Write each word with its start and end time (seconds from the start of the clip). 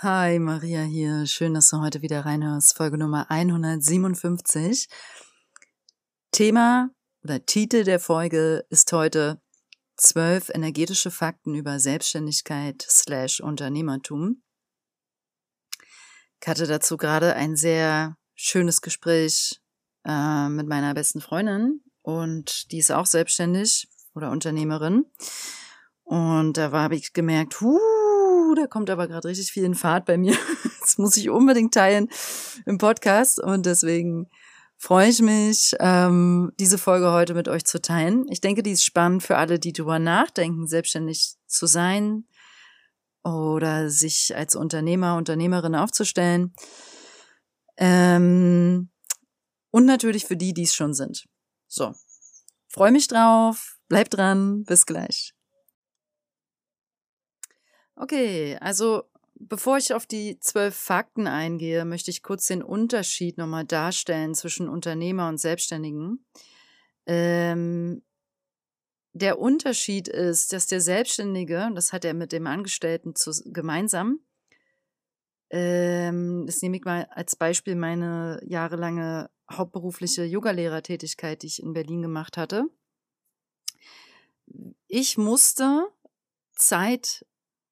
Hi, 0.00 0.38
Maria 0.38 0.82
hier. 0.82 1.26
Schön, 1.26 1.54
dass 1.54 1.70
du 1.70 1.80
heute 1.80 2.02
wieder 2.02 2.26
reinhörst. 2.26 2.76
Folge 2.76 2.98
Nummer 2.98 3.30
157. 3.30 4.88
Thema 6.32 6.90
oder 7.24 7.46
Titel 7.46 7.82
der 7.82 7.98
Folge 7.98 8.66
ist 8.68 8.92
heute 8.92 9.40
zwölf 9.96 10.50
energetische 10.50 11.10
Fakten 11.10 11.54
über 11.54 11.80
Selbstständigkeit 11.80 12.84
slash 12.86 13.40
Unternehmertum. 13.40 14.42
Ich 16.42 16.46
hatte 16.46 16.66
dazu 16.66 16.98
gerade 16.98 17.34
ein 17.34 17.56
sehr 17.56 18.18
schönes 18.34 18.82
Gespräch 18.82 19.62
äh, 20.04 20.50
mit 20.50 20.68
meiner 20.68 20.92
besten 20.92 21.22
Freundin 21.22 21.80
und 22.02 22.70
die 22.70 22.80
ist 22.80 22.92
auch 22.92 23.06
selbstständig 23.06 23.88
oder 24.14 24.30
Unternehmerin. 24.30 25.06
Und 26.04 26.58
da 26.58 26.70
habe 26.70 26.96
ich 26.96 27.14
gemerkt, 27.14 27.62
huh, 27.62 27.95
da 28.56 28.66
kommt 28.66 28.90
aber 28.90 29.06
gerade 29.08 29.28
richtig 29.28 29.52
viel 29.52 29.64
in 29.64 29.74
Fahrt 29.74 30.06
bei 30.06 30.18
mir. 30.18 30.36
Das 30.80 30.98
muss 30.98 31.16
ich 31.16 31.30
unbedingt 31.30 31.74
teilen 31.74 32.08
im 32.64 32.78
Podcast 32.78 33.42
und 33.42 33.66
deswegen 33.66 34.28
freue 34.76 35.08
ich 35.08 35.20
mich, 35.20 35.74
ähm, 35.80 36.52
diese 36.60 36.78
Folge 36.78 37.10
heute 37.10 37.34
mit 37.34 37.48
euch 37.48 37.64
zu 37.64 37.82
teilen. 37.82 38.24
Ich 38.30 38.40
denke, 38.40 38.62
die 38.62 38.70
ist 38.70 38.84
spannend 38.84 39.24
für 39.24 39.36
alle, 39.36 39.58
die 39.58 39.72
darüber 39.72 39.98
nachdenken, 39.98 40.68
selbstständig 40.68 41.34
zu 41.48 41.66
sein 41.66 42.28
oder 43.24 43.90
sich 43.90 44.36
als 44.36 44.54
Unternehmer, 44.54 45.16
Unternehmerin 45.16 45.74
aufzustellen. 45.74 46.54
Ähm, 47.76 48.90
und 49.72 49.84
natürlich 49.84 50.24
für 50.24 50.36
die, 50.36 50.54
die 50.54 50.62
es 50.62 50.74
schon 50.74 50.94
sind. 50.94 51.26
So, 51.66 51.94
freue 52.68 52.92
mich 52.92 53.08
drauf, 53.08 53.76
bleibt 53.88 54.14
dran, 54.14 54.64
bis 54.64 54.86
gleich. 54.86 55.35
Okay, 57.96 58.56
also 58.60 59.04
bevor 59.34 59.78
ich 59.78 59.94
auf 59.94 60.06
die 60.06 60.38
zwölf 60.40 60.74
Fakten 60.76 61.26
eingehe, 61.26 61.84
möchte 61.84 62.10
ich 62.10 62.22
kurz 62.22 62.46
den 62.46 62.62
Unterschied 62.62 63.38
nochmal 63.38 63.64
darstellen 63.64 64.34
zwischen 64.34 64.68
Unternehmer 64.68 65.28
und 65.28 65.38
Selbstständigen. 65.38 66.24
Ähm, 67.06 68.02
der 69.14 69.38
Unterschied 69.38 70.08
ist, 70.08 70.52
dass 70.52 70.66
der 70.66 70.82
Selbstständige, 70.82 71.70
das 71.74 71.94
hat 71.94 72.04
er 72.04 72.12
mit 72.12 72.32
dem 72.32 72.46
Angestellten 72.46 73.14
zu, 73.14 73.30
gemeinsam, 73.46 74.20
ähm, 75.48 76.44
das 76.46 76.60
nehme 76.60 76.76
ich 76.76 76.84
mal 76.84 77.06
als 77.10 77.36
Beispiel 77.36 77.76
meine 77.76 78.40
jahrelange 78.44 79.30
hauptberufliche 79.50 80.24
Yogalehrertätigkeit, 80.24 81.42
die 81.42 81.46
ich 81.46 81.62
in 81.62 81.72
Berlin 81.72 82.02
gemacht 82.02 82.36
hatte. 82.36 82.66
Ich 84.88 85.16
musste 85.16 85.86
Zeit 86.52 87.24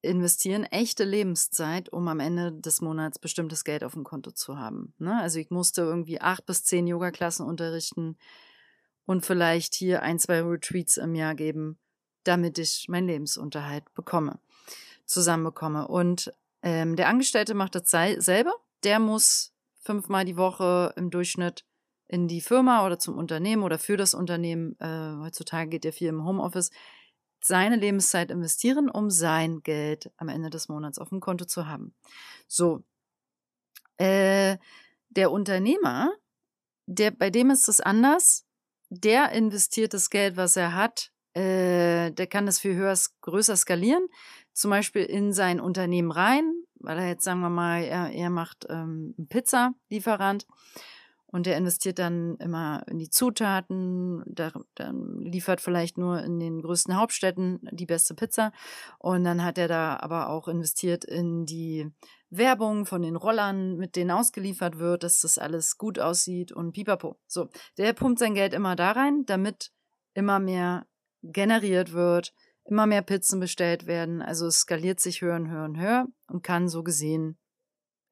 investieren 0.04 0.64
echte 0.64 1.04
Lebenszeit, 1.04 1.88
um 1.88 2.08
am 2.08 2.20
Ende 2.20 2.52
des 2.52 2.80
Monats 2.80 3.18
bestimmtes 3.18 3.64
Geld 3.64 3.84
auf 3.84 3.94
dem 3.94 4.04
Konto 4.04 4.30
zu 4.30 4.58
haben. 4.58 4.94
Ne? 4.98 5.18
Also 5.20 5.38
ich 5.38 5.50
musste 5.50 5.82
irgendwie 5.82 6.20
acht 6.20 6.46
bis 6.46 6.64
zehn 6.64 6.86
Yoga-Klassen 6.86 7.46
unterrichten 7.46 8.16
und 9.06 9.24
vielleicht 9.24 9.74
hier 9.74 10.02
ein, 10.02 10.18
zwei 10.18 10.42
Retreats 10.42 10.96
im 10.96 11.14
Jahr 11.14 11.34
geben, 11.34 11.78
damit 12.24 12.58
ich 12.58 12.86
meinen 12.88 13.08
Lebensunterhalt 13.08 13.92
bekomme, 13.94 14.38
zusammenbekomme. 15.06 15.88
Und 15.88 16.32
ähm, 16.62 16.96
der 16.96 17.08
Angestellte 17.08 17.54
macht 17.54 17.74
das 17.74 17.90
selber. 17.90 18.54
Der 18.82 18.98
muss 18.98 19.52
fünfmal 19.80 20.24
die 20.24 20.36
Woche 20.36 20.92
im 20.96 21.10
Durchschnitt 21.10 21.64
in 22.06 22.28
die 22.28 22.40
Firma 22.40 22.86
oder 22.86 22.98
zum 22.98 23.18
Unternehmen 23.18 23.62
oder 23.62 23.78
für 23.78 23.96
das 23.96 24.14
Unternehmen, 24.14 24.76
äh, 24.78 25.16
heutzutage 25.22 25.70
geht 25.70 25.84
ja 25.84 25.92
viel 25.92 26.08
im 26.08 26.24
Homeoffice, 26.24 26.70
seine 27.46 27.76
Lebenszeit 27.76 28.30
investieren, 28.30 28.88
um 28.88 29.10
sein 29.10 29.62
Geld 29.62 30.10
am 30.16 30.28
Ende 30.28 30.48
des 30.48 30.68
Monats 30.68 30.98
auf 30.98 31.10
dem 31.10 31.20
Konto 31.20 31.44
zu 31.44 31.66
haben. 31.66 31.94
So. 32.46 32.82
Äh, 33.98 34.56
der 35.10 35.30
Unternehmer, 35.30 36.12
der, 36.86 37.10
bei 37.10 37.30
dem 37.30 37.50
ist 37.50 37.68
es 37.68 37.80
anders. 37.80 38.44
Der 38.90 39.32
investiert 39.32 39.94
das 39.94 40.10
Geld, 40.10 40.36
was 40.36 40.56
er 40.56 40.74
hat, 40.74 41.12
äh, 41.34 42.12
der 42.12 42.26
kann 42.28 42.46
das 42.46 42.58
viel 42.58 42.74
höher, 42.74 42.96
größer 43.20 43.56
skalieren. 43.56 44.06
Zum 44.52 44.70
Beispiel 44.70 45.02
in 45.02 45.32
sein 45.32 45.60
Unternehmen 45.60 46.12
rein, 46.12 46.50
weil 46.76 46.98
er 46.98 47.08
jetzt, 47.08 47.24
sagen 47.24 47.40
wir 47.40 47.50
mal, 47.50 47.82
er, 47.82 48.10
er 48.10 48.30
macht 48.30 48.66
ähm, 48.68 49.14
einen 49.18 49.28
Pizza-Lieferant 49.28 50.46
und 51.34 51.46
der 51.46 51.56
investiert 51.56 51.98
dann 51.98 52.36
immer 52.36 52.84
in 52.86 53.00
die 53.00 53.10
Zutaten, 53.10 54.22
der, 54.24 54.52
dann 54.76 55.18
liefert 55.18 55.60
vielleicht 55.60 55.98
nur 55.98 56.22
in 56.22 56.38
den 56.38 56.62
größten 56.62 56.96
Hauptstädten 56.96 57.58
die 57.72 57.86
beste 57.86 58.14
Pizza. 58.14 58.52
Und 59.00 59.24
dann 59.24 59.42
hat 59.42 59.58
er 59.58 59.66
da 59.66 59.96
aber 59.96 60.28
auch 60.28 60.46
investiert 60.46 61.04
in 61.04 61.44
die 61.44 61.90
Werbung 62.30 62.86
von 62.86 63.02
den 63.02 63.16
Rollern, 63.16 63.76
mit 63.78 63.96
denen 63.96 64.12
ausgeliefert 64.12 64.78
wird, 64.78 65.02
dass 65.02 65.22
das 65.22 65.36
alles 65.36 65.76
gut 65.76 65.98
aussieht 65.98 66.52
und 66.52 66.70
pipapo. 66.70 67.18
So, 67.26 67.48
der 67.78 67.94
pumpt 67.94 68.20
sein 68.20 68.34
Geld 68.34 68.54
immer 68.54 68.76
da 68.76 68.92
rein, 68.92 69.24
damit 69.26 69.72
immer 70.14 70.38
mehr 70.38 70.86
generiert 71.24 71.90
wird, 71.90 72.32
immer 72.64 72.86
mehr 72.86 73.02
Pizzen 73.02 73.40
bestellt 73.40 73.88
werden. 73.88 74.22
Also 74.22 74.46
es 74.46 74.60
skaliert 74.60 75.00
sich 75.00 75.20
höher 75.20 75.34
und 75.34 75.50
höher 75.50 75.64
und 75.64 75.80
höher 75.80 76.06
und 76.28 76.44
kann 76.44 76.68
so 76.68 76.84
gesehen, 76.84 77.40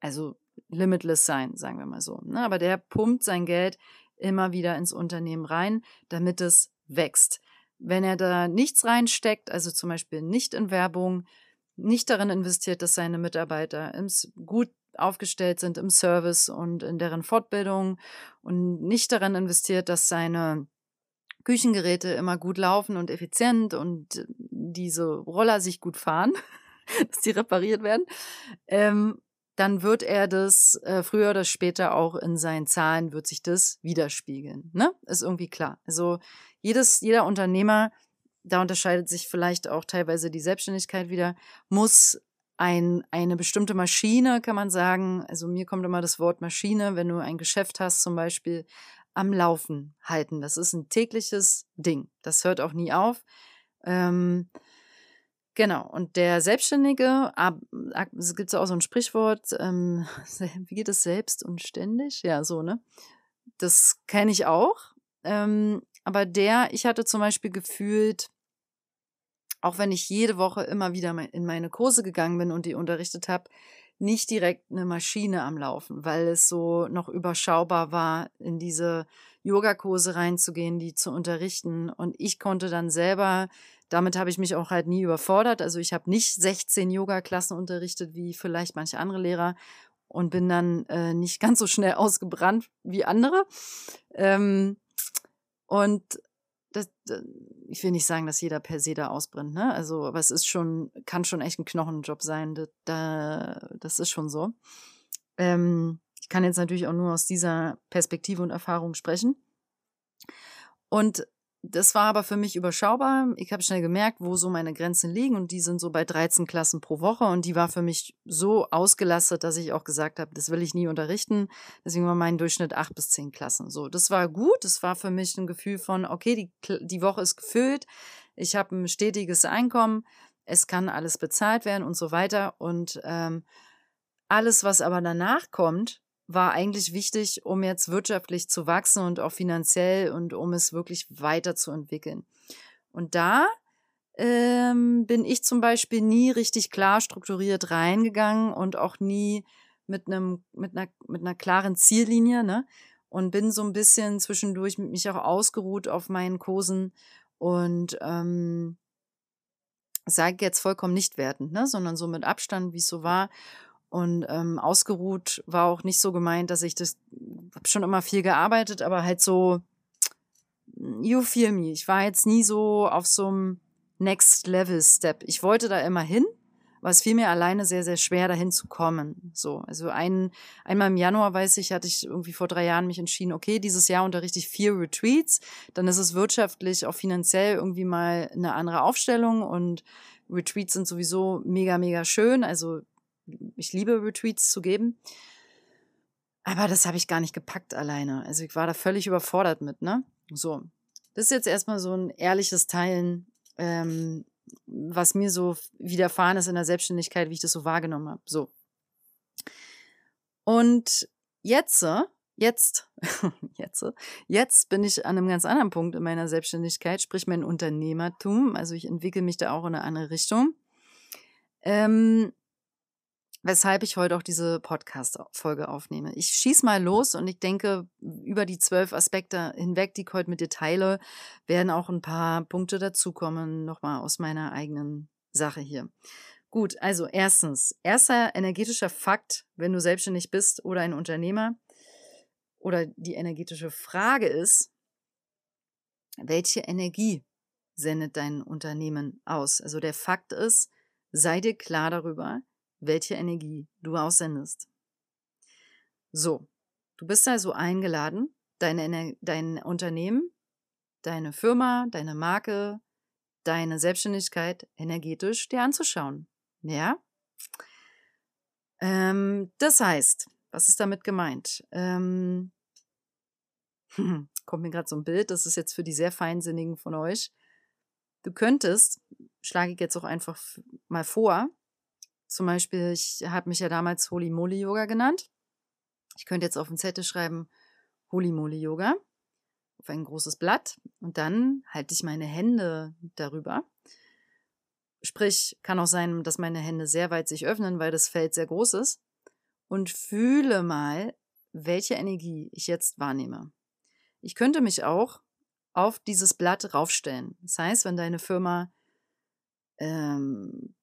also 0.01 0.35
limitless 0.69 1.25
sein, 1.25 1.55
sagen 1.55 1.79
wir 1.79 1.85
mal 1.85 2.01
so. 2.01 2.19
Ne? 2.23 2.43
Aber 2.43 2.57
der 2.57 2.77
pumpt 2.77 3.23
sein 3.23 3.45
Geld 3.45 3.77
immer 4.17 4.51
wieder 4.51 4.77
ins 4.77 4.93
Unternehmen 4.93 5.45
rein, 5.45 5.81
damit 6.09 6.41
es 6.41 6.71
wächst. 6.87 7.41
Wenn 7.79 8.03
er 8.03 8.15
da 8.15 8.47
nichts 8.47 8.85
reinsteckt, 8.85 9.51
also 9.51 9.71
zum 9.71 9.89
Beispiel 9.89 10.21
nicht 10.21 10.53
in 10.53 10.71
Werbung, 10.71 11.25
nicht 11.75 12.09
darin 12.09 12.29
investiert, 12.29 12.81
dass 12.81 12.95
seine 12.95 13.17
Mitarbeiter 13.17 13.91
gut 14.45 14.69
aufgestellt 14.95 15.59
sind 15.59 15.77
im 15.77 15.89
Service 15.89 16.49
und 16.49 16.83
in 16.83 16.99
deren 16.99 17.23
Fortbildung 17.23 17.99
und 18.41 18.81
nicht 18.81 19.11
darin 19.11 19.35
investiert, 19.35 19.89
dass 19.89 20.07
seine 20.07 20.67
Küchengeräte 21.43 22.09
immer 22.09 22.37
gut 22.37 22.57
laufen 22.57 22.95
und 22.95 23.09
effizient 23.09 23.73
und 23.73 24.25
diese 24.27 25.15
Roller 25.15 25.59
sich 25.59 25.79
gut 25.79 25.97
fahren, 25.97 26.33
dass 27.09 27.21
die 27.21 27.31
repariert 27.31 27.83
werden, 27.83 28.05
ähm, 28.67 29.19
dann 29.55 29.83
wird 29.83 30.03
er 30.03 30.27
das 30.27 30.75
äh, 30.83 31.03
früher 31.03 31.29
oder 31.29 31.43
später 31.43 31.95
auch 31.95 32.15
in 32.15 32.37
seinen 32.37 32.65
Zahlen 32.65 33.11
wird 33.11 33.27
sich 33.27 33.43
das 33.43 33.77
widerspiegeln. 33.81 34.71
Ne? 34.73 34.91
Ist 35.05 35.21
irgendwie 35.21 35.49
klar. 35.49 35.79
Also 35.85 36.19
jedes, 36.61 37.01
jeder 37.01 37.25
Unternehmer, 37.25 37.91
da 38.43 38.61
unterscheidet 38.61 39.07
sich 39.09 39.27
vielleicht 39.27 39.67
auch 39.67 39.85
teilweise 39.85 40.31
die 40.31 40.39
Selbstständigkeit 40.39 41.09
wieder, 41.09 41.35
muss 41.69 42.19
ein, 42.57 43.03
eine 43.11 43.35
bestimmte 43.35 43.73
Maschine, 43.73 44.41
kann 44.41 44.55
man 44.55 44.69
sagen, 44.69 45.23
also 45.27 45.47
mir 45.47 45.65
kommt 45.65 45.85
immer 45.85 46.01
das 46.01 46.19
Wort 46.19 46.41
Maschine, 46.41 46.95
wenn 46.95 47.09
du 47.09 47.17
ein 47.17 47.37
Geschäft 47.37 47.79
hast 47.79 48.01
zum 48.01 48.15
Beispiel, 48.15 48.65
am 49.13 49.31
Laufen 49.31 49.95
halten. 50.03 50.41
Das 50.41 50.57
ist 50.57 50.73
ein 50.73 50.89
tägliches 50.89 51.67
Ding. 51.75 52.09
Das 52.21 52.43
hört 52.43 52.61
auch 52.61 52.73
nie 52.73 52.91
auf. 52.91 53.23
Ähm, 53.85 54.49
Genau, 55.55 55.87
und 55.87 56.15
der 56.15 56.41
Selbstständige, 56.41 57.31
es 58.17 58.35
gibt 58.35 58.55
auch 58.55 58.65
so 58.65 58.73
ein 58.73 58.81
Sprichwort, 58.81 59.49
ähm, 59.59 60.07
wie 60.65 60.75
geht 60.75 60.89
es 60.89 61.03
selbst 61.03 61.43
und 61.43 61.61
ständig? 61.61 62.23
Ja, 62.23 62.43
so, 62.43 62.61
ne? 62.63 62.81
Das 63.57 63.99
kenne 64.07 64.31
ich 64.31 64.45
auch. 64.45 64.93
Ähm, 65.23 65.83
aber 66.03 66.25
der, 66.25 66.69
ich 66.71 66.85
hatte 66.85 67.05
zum 67.05 67.19
Beispiel 67.19 67.51
gefühlt, 67.51 68.29
auch 69.61 69.77
wenn 69.77 69.91
ich 69.91 70.09
jede 70.09 70.37
Woche 70.37 70.63
immer 70.63 70.93
wieder 70.93 71.15
in 71.31 71.45
meine 71.45 71.69
Kurse 71.69 72.03
gegangen 72.03 72.37
bin 72.37 72.51
und 72.51 72.65
die 72.65 72.73
unterrichtet 72.73 73.29
habe, 73.29 73.49
nicht 73.99 74.29
direkt 74.31 74.69
eine 74.71 74.85
Maschine 74.85 75.43
am 75.43 75.57
Laufen, 75.57 76.03
weil 76.03 76.27
es 76.27 76.49
so 76.49 76.87
noch 76.87 77.07
überschaubar 77.07 77.91
war, 77.91 78.29
in 78.39 78.59
diese 78.59 79.05
Yogakurse 79.43 80.15
reinzugehen, 80.15 80.79
die 80.79 80.95
zu 80.95 81.11
unterrichten. 81.11 81.89
Und 81.89 82.15
ich 82.17 82.39
konnte 82.39 82.69
dann 82.69 82.89
selber 82.89 83.49
damit 83.93 84.17
habe 84.17 84.29
ich 84.29 84.39
mich 84.39 84.55
auch 84.55 84.71
halt 84.71 84.87
nie 84.87 85.03
überfordert. 85.03 85.61
Also 85.61 85.77
ich 85.77 85.93
habe 85.93 86.09
nicht 86.09 86.33
16 86.33 86.89
Yoga-Klassen 86.89 87.55
unterrichtet 87.55 88.15
wie 88.15 88.33
vielleicht 88.33 88.75
manche 88.75 88.97
andere 88.97 89.21
Lehrer 89.21 89.55
und 90.07 90.31
bin 90.31 90.49
dann 90.49 90.85
äh, 90.87 91.13
nicht 91.13 91.39
ganz 91.39 91.59
so 91.59 91.67
schnell 91.67 91.93
ausgebrannt 91.93 92.69
wie 92.83 93.05
andere. 93.05 93.45
Ähm, 94.15 94.77
und 95.67 96.03
das, 96.71 96.89
ich 97.67 97.83
will 97.83 97.91
nicht 97.91 98.07
sagen, 98.07 98.25
dass 98.25 98.41
jeder 98.41 98.59
per 98.59 98.79
se 98.79 98.95
da 98.95 99.09
ausbrennt, 99.09 99.53
ne? 99.53 99.71
Also, 99.71 100.05
aber 100.05 100.17
es 100.17 100.31
ist 100.31 100.47
schon, 100.47 100.91
kann 101.05 101.23
schon 101.23 101.41
echt 101.41 101.59
ein 101.59 101.65
Knochenjob 101.65 102.23
sein. 102.23 102.55
Das, 102.55 102.69
das 102.85 103.99
ist 103.99 104.09
schon 104.09 104.27
so. 104.27 104.53
Ähm, 105.37 105.99
kann 106.33 106.43
jetzt 106.43 106.57
natürlich 106.57 106.87
auch 106.87 106.93
nur 106.93 107.13
aus 107.13 107.27
dieser 107.27 107.77
Perspektive 107.91 108.41
und 108.41 108.49
Erfahrung 108.49 108.95
sprechen. 108.95 109.35
Und 110.89 111.27
das 111.61 111.93
war 111.93 112.05
aber 112.05 112.23
für 112.23 112.37
mich 112.37 112.55
überschaubar. 112.55 113.27
Ich 113.37 113.53
habe 113.53 113.61
schnell 113.61 113.83
gemerkt, 113.83 114.19
wo 114.19 114.35
so 114.35 114.49
meine 114.49 114.73
Grenzen 114.73 115.11
liegen 115.11 115.35
und 115.35 115.51
die 115.51 115.59
sind 115.59 115.79
so 115.79 115.91
bei 115.91 116.03
13 116.03 116.47
Klassen 116.47 116.81
pro 116.81 117.01
Woche 117.01 117.25
und 117.25 117.45
die 117.45 117.53
war 117.53 117.69
für 117.69 117.83
mich 117.83 118.15
so 118.25 118.67
ausgelastet, 118.71 119.43
dass 119.43 119.57
ich 119.57 119.73
auch 119.73 119.83
gesagt 119.83 120.19
habe, 120.19 120.31
das 120.33 120.49
will 120.49 120.63
ich 120.63 120.73
nie 120.73 120.87
unterrichten. 120.87 121.49
Deswegen 121.85 122.07
war 122.07 122.15
mein 122.15 122.39
Durchschnitt 122.39 122.73
acht 122.73 122.95
bis 122.95 123.11
zehn 123.11 123.31
Klassen. 123.31 123.69
So, 123.69 123.87
das 123.87 124.09
war 124.09 124.27
gut. 124.27 124.57
Das 124.63 124.81
war 124.81 124.95
für 124.95 125.11
mich 125.11 125.37
ein 125.37 125.45
Gefühl 125.45 125.77
von, 125.77 126.03
okay, 126.03 126.33
die, 126.35 126.51
die 126.81 127.01
Woche 127.03 127.21
ist 127.21 127.35
gefüllt. 127.35 127.85
Ich 128.35 128.55
habe 128.55 128.75
ein 128.75 128.87
stetiges 128.87 129.45
Einkommen. 129.45 130.03
Es 130.45 130.65
kann 130.65 130.89
alles 130.89 131.19
bezahlt 131.19 131.63
werden 131.63 131.83
und 131.83 131.95
so 131.95 132.11
weiter. 132.11 132.55
Und 132.57 132.99
ähm, 133.03 133.43
alles, 134.29 134.63
was 134.63 134.81
aber 134.81 134.99
danach 134.99 135.51
kommt, 135.51 136.02
war 136.27 136.51
eigentlich 136.51 136.93
wichtig, 136.93 137.45
um 137.45 137.63
jetzt 137.63 137.89
wirtschaftlich 137.89 138.49
zu 138.49 138.65
wachsen 138.65 139.03
und 139.03 139.19
auch 139.19 139.31
finanziell 139.31 140.11
und 140.11 140.33
um 140.33 140.53
es 140.53 140.73
wirklich 140.73 141.07
weiterzuentwickeln. 141.09 142.25
Und 142.91 143.15
da 143.15 143.47
ähm, 144.15 145.05
bin 145.05 145.25
ich 145.25 145.43
zum 145.43 145.59
Beispiel 145.59 146.01
nie 146.01 146.31
richtig 146.31 146.69
klar 146.69 147.01
strukturiert 147.01 147.71
reingegangen 147.71 148.53
und 148.53 148.75
auch 148.75 148.99
nie 148.99 149.43
mit 149.87 150.07
einem 150.07 150.43
mit 150.53 150.77
einer 150.77 150.89
mit 151.07 151.21
einer 151.21 151.35
klaren 151.35 151.75
Ziellinie, 151.75 152.43
ne? 152.43 152.65
Und 153.09 153.31
bin 153.31 153.51
so 153.51 153.63
ein 153.63 153.73
bisschen 153.73 154.19
zwischendurch 154.19 154.77
mit 154.77 154.89
mich 154.89 155.09
auch 155.09 155.23
ausgeruht 155.23 155.87
auf 155.87 156.09
meinen 156.09 156.39
Kursen 156.39 156.93
und 157.37 157.97
ähm, 158.01 158.77
sage 160.05 160.37
jetzt 160.41 160.59
vollkommen 160.59 160.93
nicht 160.93 161.17
wertend, 161.17 161.51
ne? 161.51 161.67
Sondern 161.67 161.95
so 161.95 162.07
mit 162.07 162.23
Abstand, 162.23 162.73
wie 162.73 162.77
es 162.77 162.87
so 162.87 163.03
war. 163.03 163.29
Und 163.93 164.25
ähm, 164.27 164.57
ausgeruht 164.57 165.43
war 165.45 165.67
auch 165.67 165.83
nicht 165.83 166.01
so 166.01 166.11
gemeint, 166.11 166.49
dass 166.49 166.63
ich 166.63 166.73
das, 166.73 166.97
habe 167.53 167.67
schon 167.67 167.83
immer 167.83 168.01
viel 168.01 168.23
gearbeitet, 168.23 168.81
aber 168.81 169.03
halt 169.03 169.21
so, 169.21 169.61
you 171.03 171.21
feel 171.21 171.51
me. 171.51 171.69
Ich 171.69 171.87
war 171.87 172.01
jetzt 172.01 172.25
nie 172.25 172.43
so 172.43 172.87
auf 172.87 173.05
so 173.05 173.27
einem 173.27 173.59
Next 173.99 174.47
Level 174.47 174.81
Step. 174.81 175.21
Ich 175.27 175.43
wollte 175.43 175.69
da 175.69 175.79
immer 175.81 176.01
hin, 176.01 176.25
aber 176.81 176.89
es 176.89 177.03
fiel 177.03 177.13
mir 177.13 177.29
alleine 177.29 177.67
sehr, 177.67 177.83
sehr 177.83 177.97
schwer, 177.97 178.27
dahin 178.27 178.51
zu 178.51 178.67
kommen. 178.67 179.31
So, 179.31 179.59
also 179.67 179.89
ein, 179.89 180.31
einmal 180.65 180.87
im 180.87 180.97
Januar, 180.97 181.31
weiß 181.35 181.57
ich, 181.57 181.71
hatte 181.71 181.87
ich 181.87 182.07
irgendwie 182.07 182.33
vor 182.33 182.47
drei 182.47 182.65
Jahren 182.65 182.87
mich 182.87 182.97
entschieden, 182.97 183.31
okay, 183.31 183.59
dieses 183.59 183.89
Jahr 183.89 184.05
unterrichte 184.05 184.39
ich 184.39 184.47
vier 184.47 184.75
Retreats, 184.75 185.39
dann 185.75 185.87
ist 185.87 185.99
es 185.99 186.15
wirtschaftlich, 186.15 186.87
auch 186.87 186.95
finanziell 186.95 187.57
irgendwie 187.57 187.85
mal 187.85 188.31
eine 188.33 188.55
andere 188.55 188.81
Aufstellung 188.81 189.43
und 189.43 189.83
Retreats 190.31 190.73
sind 190.73 190.87
sowieso 190.87 191.43
mega, 191.45 191.77
mega 191.77 192.03
schön. 192.05 192.43
Also 192.43 192.81
ich 193.55 193.73
liebe 193.73 194.03
Retreats 194.03 194.51
zu 194.51 194.61
geben. 194.61 194.99
Aber 196.43 196.67
das 196.67 196.85
habe 196.85 196.97
ich 196.97 197.07
gar 197.07 197.19
nicht 197.19 197.33
gepackt 197.33 197.73
alleine. 197.73 198.25
Also 198.25 198.43
ich 198.43 198.55
war 198.55 198.67
da 198.67 198.73
völlig 198.73 199.07
überfordert 199.07 199.61
mit, 199.61 199.81
ne? 199.81 200.03
So. 200.31 200.63
Das 201.13 201.25
ist 201.25 201.31
jetzt 201.31 201.47
erstmal 201.47 201.79
so 201.79 201.95
ein 201.95 202.09
ehrliches 202.09 202.67
Teilen, 202.67 203.31
ähm, 203.57 204.25
was 204.65 205.13
mir 205.13 205.29
so 205.29 205.55
widerfahren 205.79 206.37
ist 206.37 206.47
in 206.47 206.55
der 206.55 206.65
Selbstständigkeit, 206.65 207.29
wie 207.29 207.33
ich 207.33 207.39
das 207.39 207.51
so 207.51 207.65
wahrgenommen 207.65 208.09
habe. 208.09 208.21
So. 208.25 208.51
Und 210.43 211.07
jetzt, 211.43 211.85
jetzt, 212.35 212.89
jetzt, 213.57 213.85
jetzt 214.27 214.69
bin 214.69 214.83
ich 214.83 215.05
an 215.05 215.17
einem 215.17 215.27
ganz 215.27 215.45
anderen 215.45 215.69
Punkt 215.69 215.95
in 215.95 216.03
meiner 216.03 216.27
Selbstständigkeit, 216.27 217.01
sprich 217.01 217.27
mein 217.27 217.43
Unternehmertum. 217.43 218.55
Also 218.55 218.75
ich 218.75 218.85
entwickle 218.85 219.21
mich 219.21 219.37
da 219.37 219.51
auch 219.51 219.65
in 219.65 219.75
eine 219.75 219.83
andere 219.83 220.09
Richtung. 220.09 220.55
Ähm, 221.61 222.33
weshalb 223.43 223.83
ich 223.83 223.97
heute 223.97 224.15
auch 224.15 224.23
diese 224.23 224.59
Podcast-Folge 224.59 225.67
aufnehme. 225.67 226.13
Ich 226.15 226.27
schieß 226.27 226.63
mal 226.63 226.81
los 226.81 227.13
und 227.13 227.27
ich 227.27 227.39
denke, 227.39 227.87
über 227.99 228.45
die 228.45 228.57
zwölf 228.57 228.93
Aspekte 228.93 229.53
hinweg, 229.55 229.93
die 229.93 230.01
ich 230.01 230.13
heute 230.13 230.29
mit 230.29 230.39
dir 230.39 230.49
teile, 230.49 230.99
werden 231.45 231.69
auch 231.69 231.89
ein 231.89 232.01
paar 232.01 232.45
Punkte 232.45 232.79
dazukommen, 232.79 233.65
nochmal 233.65 234.01
aus 234.01 234.17
meiner 234.17 234.53
eigenen 234.53 235.09
Sache 235.33 235.61
hier. 235.61 235.89
Gut, 236.49 236.81
also 236.81 237.07
erstens, 237.07 237.75
erster 237.83 238.33
energetischer 238.35 238.89
Fakt, 238.89 239.45
wenn 239.55 239.73
du 239.73 239.81
selbstständig 239.81 240.31
bist 240.31 240.63
oder 240.63 240.81
ein 240.81 240.93
Unternehmer, 240.93 241.55
oder 242.63 242.85
die 242.95 243.15
energetische 243.15 243.71
Frage 243.71 244.27
ist, 244.27 244.71
welche 246.17 246.61
Energie 246.61 247.23
sendet 247.75 248.15
dein 248.15 248.41
Unternehmen 248.41 249.21
aus? 249.25 249.59
Also 249.59 249.79
der 249.79 249.93
Fakt 249.93 250.31
ist, 250.31 250.69
sei 251.11 251.41
dir 251.41 251.57
klar 251.57 251.89
darüber, 251.89 252.39
welche 252.87 253.15
Energie 253.15 253.67
du 253.81 253.95
aussendest. 253.95 254.69
So, 256.11 256.47
du 256.97 257.07
bist 257.07 257.27
also 257.27 257.51
eingeladen, 257.53 258.35
deine, 258.59 259.17
dein 259.21 259.57
Unternehmen, 259.61 260.31
deine 261.01 261.33
Firma, 261.33 261.85
deine 261.89 262.15
Marke, 262.15 262.79
deine 263.43 263.79
Selbstständigkeit 263.79 264.67
energetisch 264.77 265.49
dir 265.49 265.61
anzuschauen. 265.61 266.27
Ja? 266.61 266.97
Ähm, 268.79 269.51
das 269.57 269.79
heißt, 269.79 270.27
was 270.51 270.69
ist 270.69 270.79
damit 270.79 271.03
gemeint? 271.03 271.63
Ähm, 271.71 272.51
kommt 274.45 274.63
mir 274.63 274.69
gerade 274.69 274.87
so 274.87 274.95
ein 274.95 275.03
Bild, 275.03 275.31
das 275.31 275.45
ist 275.45 275.55
jetzt 275.55 275.73
für 275.73 275.83
die 275.83 275.93
sehr 275.93 276.11
Feinsinnigen 276.11 276.77
von 276.77 276.93
euch. 276.93 277.33
Du 278.23 278.31
könntest, 278.31 279.01
schlage 279.41 279.73
ich 279.73 279.79
jetzt 279.79 279.97
auch 279.97 280.03
einfach 280.03 280.41
mal 280.87 281.03
vor, 281.03 281.49
zum 282.33 282.45
Beispiel, 282.45 282.91
ich 282.91 283.23
habe 283.27 283.49
mich 283.49 283.59
ja 283.59 283.69
damals 283.69 284.11
Holy 284.11 284.29
Moly 284.29 284.59
Yoga 284.59 284.85
genannt. 284.85 285.29
Ich 286.17 286.25
könnte 286.25 286.45
jetzt 286.45 286.57
auf 286.57 286.67
den 286.67 286.77
Zettel 286.77 287.03
schreiben 287.03 287.49
Holy 288.11 288.31
Moly 288.31 288.59
Yoga 288.59 288.95
auf 289.83 289.89
ein 289.89 290.05
großes 290.05 290.37
Blatt 290.37 290.79
und 291.01 291.17
dann 291.17 291.63
halte 291.67 291.93
ich 291.93 292.03
meine 292.03 292.25
Hände 292.25 292.95
darüber. 293.15 293.63
Sprich, 295.01 295.59
kann 295.61 295.79
auch 295.79 295.87
sein, 295.87 296.23
dass 296.23 296.37
meine 296.37 296.59
Hände 296.59 296.87
sehr 296.87 297.11
weit 297.11 297.27
sich 297.27 297.45
öffnen, 297.45 297.79
weil 297.79 297.91
das 297.91 298.07
Feld 298.07 298.33
sehr 298.33 298.47
groß 298.47 298.75
ist. 298.75 299.01
Und 299.67 299.89
fühle 299.89 300.63
mal, 300.63 301.13
welche 301.51 301.95
Energie 301.95 302.49
ich 302.53 302.67
jetzt 302.67 302.99
wahrnehme. 302.99 303.51
Ich 304.21 304.35
könnte 304.35 304.61
mich 304.61 304.83
auch 304.83 305.21
auf 305.73 305.99
dieses 305.99 306.33
Blatt 306.33 306.73
raufstellen. 306.73 307.37
Das 307.41 307.57
heißt, 307.57 307.83
wenn 307.83 307.97
deine 307.97 308.19
Firma 308.19 308.71
ähm, 309.77 310.75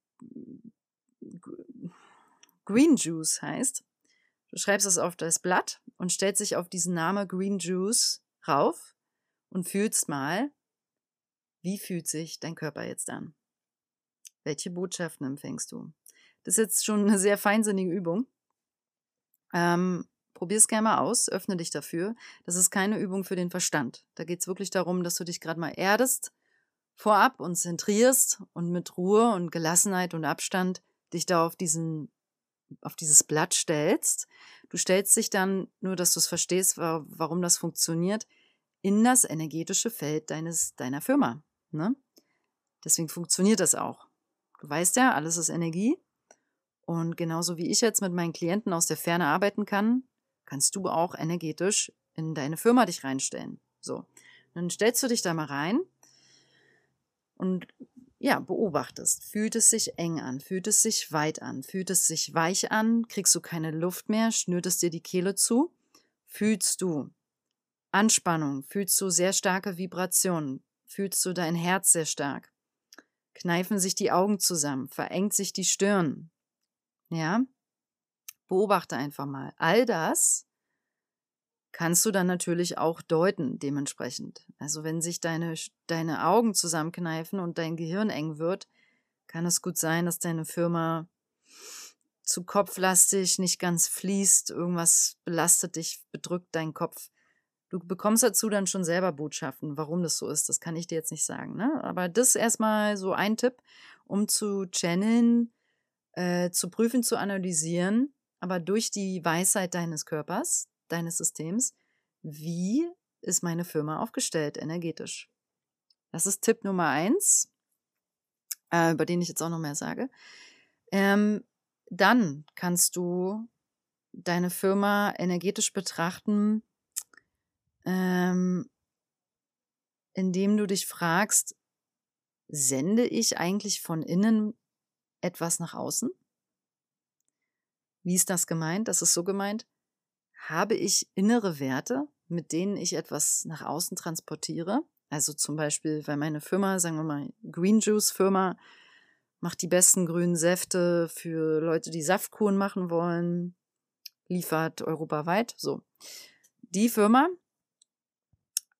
Green 2.64 2.96
Juice 2.96 3.42
heißt. 3.42 3.84
Du 4.48 4.56
schreibst 4.56 4.86
es 4.86 4.98
auf 4.98 5.16
das 5.16 5.38
Blatt 5.38 5.80
und 5.96 6.12
stellst 6.12 6.40
dich 6.40 6.56
auf 6.56 6.68
diesen 6.68 6.94
Namen 6.94 7.26
Green 7.28 7.58
Juice 7.58 8.22
rauf 8.46 8.94
und 9.48 9.68
fühlst 9.68 10.08
mal, 10.08 10.50
wie 11.62 11.78
fühlt 11.78 12.08
sich 12.08 12.40
dein 12.40 12.54
Körper 12.54 12.84
jetzt 12.84 13.10
an? 13.10 13.34
Welche 14.44 14.70
Botschaften 14.70 15.26
empfängst 15.26 15.70
du? 15.72 15.92
Das 16.44 16.54
ist 16.54 16.58
jetzt 16.58 16.84
schon 16.84 17.06
eine 17.06 17.18
sehr 17.18 17.36
feinsinnige 17.36 17.92
Übung. 17.92 18.26
Ähm, 19.52 20.08
Probier 20.40 20.56
es 20.56 20.68
gerne 20.68 20.84
mal 20.84 20.98
aus, 21.00 21.28
öffne 21.28 21.58
dich 21.58 21.68
dafür. 21.70 22.14
Das 22.46 22.54
ist 22.54 22.70
keine 22.70 22.98
Übung 22.98 23.24
für 23.24 23.36
den 23.36 23.50
Verstand. 23.50 24.06
Da 24.14 24.24
geht 24.24 24.40
es 24.40 24.46
wirklich 24.46 24.70
darum, 24.70 25.04
dass 25.04 25.16
du 25.16 25.24
dich 25.24 25.38
gerade 25.38 25.60
mal 25.60 25.74
erdest, 25.76 26.32
vorab 26.96 27.40
und 27.40 27.56
zentrierst 27.56 28.40
und 28.54 28.70
mit 28.70 28.96
Ruhe 28.96 29.34
und 29.34 29.52
Gelassenheit 29.52 30.14
und 30.14 30.24
Abstand 30.24 30.80
dich 31.12 31.26
da 31.26 31.44
auf 31.46 31.56
diesen 31.56 32.10
auf 32.82 32.96
dieses 32.96 33.24
Blatt 33.24 33.54
stellst. 33.54 34.28
Du 34.68 34.76
stellst 34.76 35.16
dich 35.16 35.30
dann, 35.30 35.68
nur 35.80 35.96
dass 35.96 36.14
du 36.14 36.20
es 36.20 36.28
verstehst, 36.28 36.78
warum 36.78 37.42
das 37.42 37.58
funktioniert, 37.58 38.26
in 38.82 39.04
das 39.04 39.24
energetische 39.24 39.90
Feld 39.90 40.30
deines, 40.30 40.74
deiner 40.76 41.00
Firma. 41.00 41.42
Ne? 41.70 41.94
Deswegen 42.84 43.08
funktioniert 43.08 43.60
das 43.60 43.74
auch. 43.74 44.06
Du 44.60 44.68
weißt 44.68 44.96
ja, 44.96 45.12
alles 45.14 45.36
ist 45.36 45.48
Energie. 45.48 45.98
Und 46.86 47.16
genauso 47.16 47.56
wie 47.56 47.70
ich 47.70 47.80
jetzt 47.80 48.00
mit 48.00 48.12
meinen 48.12 48.32
Klienten 48.32 48.72
aus 48.72 48.86
der 48.86 48.96
Ferne 48.96 49.26
arbeiten 49.26 49.64
kann, 49.64 50.04
kannst 50.44 50.76
du 50.76 50.88
auch 50.88 51.14
energetisch 51.14 51.92
in 52.14 52.34
deine 52.34 52.56
Firma 52.56 52.86
dich 52.86 53.04
reinstellen. 53.04 53.60
So. 53.80 54.04
Dann 54.54 54.70
stellst 54.70 55.02
du 55.02 55.08
dich 55.08 55.22
da 55.22 55.32
mal 55.32 55.44
rein 55.44 55.80
und 57.36 57.68
ja, 58.22 58.38
beobachtest. 58.38 59.24
Fühlt 59.24 59.56
es 59.56 59.70
sich 59.70 59.98
eng 59.98 60.20
an? 60.20 60.40
Fühlt 60.40 60.66
es 60.66 60.82
sich 60.82 61.10
weit 61.10 61.40
an? 61.40 61.62
Fühlt 61.62 61.88
es 61.88 62.06
sich 62.06 62.34
weich 62.34 62.70
an? 62.70 63.08
Kriegst 63.08 63.34
du 63.34 63.40
keine 63.40 63.70
Luft 63.70 64.10
mehr? 64.10 64.30
Schnürt 64.30 64.66
es 64.66 64.76
dir 64.76 64.90
die 64.90 65.00
Kehle 65.00 65.34
zu? 65.34 65.74
Fühlst 66.26 66.82
du 66.82 67.10
Anspannung? 67.92 68.62
Fühlst 68.62 69.00
du 69.00 69.08
sehr 69.08 69.32
starke 69.32 69.78
Vibrationen? 69.78 70.62
Fühlst 70.84 71.24
du 71.24 71.32
dein 71.32 71.54
Herz 71.54 71.92
sehr 71.92 72.04
stark? 72.04 72.52
Kneifen 73.32 73.78
sich 73.78 73.94
die 73.94 74.12
Augen 74.12 74.38
zusammen? 74.38 74.88
Verengt 74.88 75.32
sich 75.32 75.54
die 75.54 75.64
Stirn? 75.64 76.30
Ja? 77.08 77.40
Beobachte 78.48 78.98
einfach 78.98 79.24
mal. 79.24 79.54
All 79.56 79.86
das 79.86 80.46
kannst 81.72 82.04
du 82.04 82.10
dann 82.10 82.26
natürlich 82.26 82.78
auch 82.78 83.02
deuten 83.02 83.58
dementsprechend. 83.58 84.44
Also 84.58 84.84
wenn 84.84 85.00
sich 85.00 85.20
deine, 85.20 85.54
deine 85.86 86.26
Augen 86.26 86.54
zusammenkneifen 86.54 87.40
und 87.40 87.58
dein 87.58 87.76
Gehirn 87.76 88.10
eng 88.10 88.38
wird, 88.38 88.68
kann 89.26 89.46
es 89.46 89.62
gut 89.62 89.78
sein, 89.78 90.06
dass 90.06 90.18
deine 90.18 90.44
Firma 90.44 91.08
zu 92.22 92.44
kopflastig, 92.44 93.38
nicht 93.38 93.58
ganz 93.58 93.88
fließt, 93.88 94.50
irgendwas 94.50 95.16
belastet 95.24 95.76
dich, 95.76 96.02
bedrückt 96.12 96.54
deinen 96.54 96.74
Kopf. 96.74 97.10
Du 97.68 97.78
bekommst 97.78 98.22
dazu 98.22 98.48
dann 98.48 98.66
schon 98.66 98.84
selber 98.84 99.12
Botschaften, 99.12 99.76
warum 99.76 100.02
das 100.02 100.16
so 100.16 100.28
ist. 100.28 100.48
Das 100.48 100.60
kann 100.60 100.76
ich 100.76 100.86
dir 100.86 100.96
jetzt 100.96 101.12
nicht 101.12 101.24
sagen. 101.24 101.56
Ne? 101.56 101.82
Aber 101.84 102.08
das 102.08 102.34
erstmal 102.34 102.96
so 102.96 103.12
ein 103.12 103.36
Tipp, 103.36 103.54
um 104.04 104.26
zu 104.26 104.66
channeln, 104.66 105.52
äh, 106.12 106.50
zu 106.50 106.70
prüfen, 106.70 107.02
zu 107.02 107.16
analysieren, 107.16 108.12
aber 108.40 108.58
durch 108.58 108.90
die 108.90 109.24
Weisheit 109.24 109.74
deines 109.74 110.06
Körpers, 110.06 110.68
deines 110.92 111.16
Systems, 111.16 111.74
wie 112.22 112.86
ist 113.22 113.42
meine 113.42 113.64
Firma 113.64 114.00
aufgestellt 114.02 114.56
energetisch. 114.56 115.30
Das 116.12 116.26
ist 116.26 116.42
Tipp 116.42 116.64
Nummer 116.64 116.88
eins, 116.88 117.50
äh, 118.72 118.92
über 118.92 119.06
den 119.06 119.20
ich 119.20 119.28
jetzt 119.28 119.42
auch 119.42 119.48
noch 119.48 119.58
mehr 119.58 119.74
sage. 119.74 120.08
Ähm, 120.92 121.44
dann 121.90 122.44
kannst 122.54 122.96
du 122.96 123.48
deine 124.12 124.50
Firma 124.50 125.14
energetisch 125.18 125.72
betrachten, 125.72 126.62
ähm, 127.84 128.68
indem 130.14 130.56
du 130.56 130.66
dich 130.66 130.86
fragst, 130.86 131.56
sende 132.48 133.06
ich 133.06 133.38
eigentlich 133.38 133.80
von 133.80 134.02
innen 134.02 134.56
etwas 135.20 135.60
nach 135.60 135.74
außen? 135.74 136.10
Wie 138.02 138.14
ist 138.14 138.30
das 138.30 138.46
gemeint? 138.46 138.88
Das 138.88 139.02
ist 139.02 139.12
so 139.12 139.22
gemeint, 139.24 139.66
habe 140.50 140.74
ich 140.74 141.08
innere 141.14 141.60
Werte, 141.60 142.06
mit 142.28 142.52
denen 142.52 142.76
ich 142.76 142.94
etwas 142.94 143.44
nach 143.44 143.62
außen 143.62 143.96
transportiere? 143.96 144.82
Also 145.08 145.32
zum 145.32 145.56
Beispiel, 145.56 146.06
weil 146.06 146.16
meine 146.16 146.40
Firma, 146.40 146.78
sagen 146.78 146.96
wir 146.96 147.04
mal, 147.04 147.32
Green 147.50 147.80
Juice 147.80 148.10
Firma, 148.10 148.56
macht 149.40 149.62
die 149.62 149.68
besten 149.68 150.06
grünen 150.06 150.36
Säfte 150.36 151.08
für 151.08 151.60
Leute, 151.60 151.90
die 151.90 152.02
Saftkuren 152.02 152.56
machen 152.56 152.90
wollen, 152.90 153.56
liefert 154.28 154.82
europaweit. 154.82 155.54
So. 155.56 155.82
Die 156.60 156.88
Firma 156.88 157.28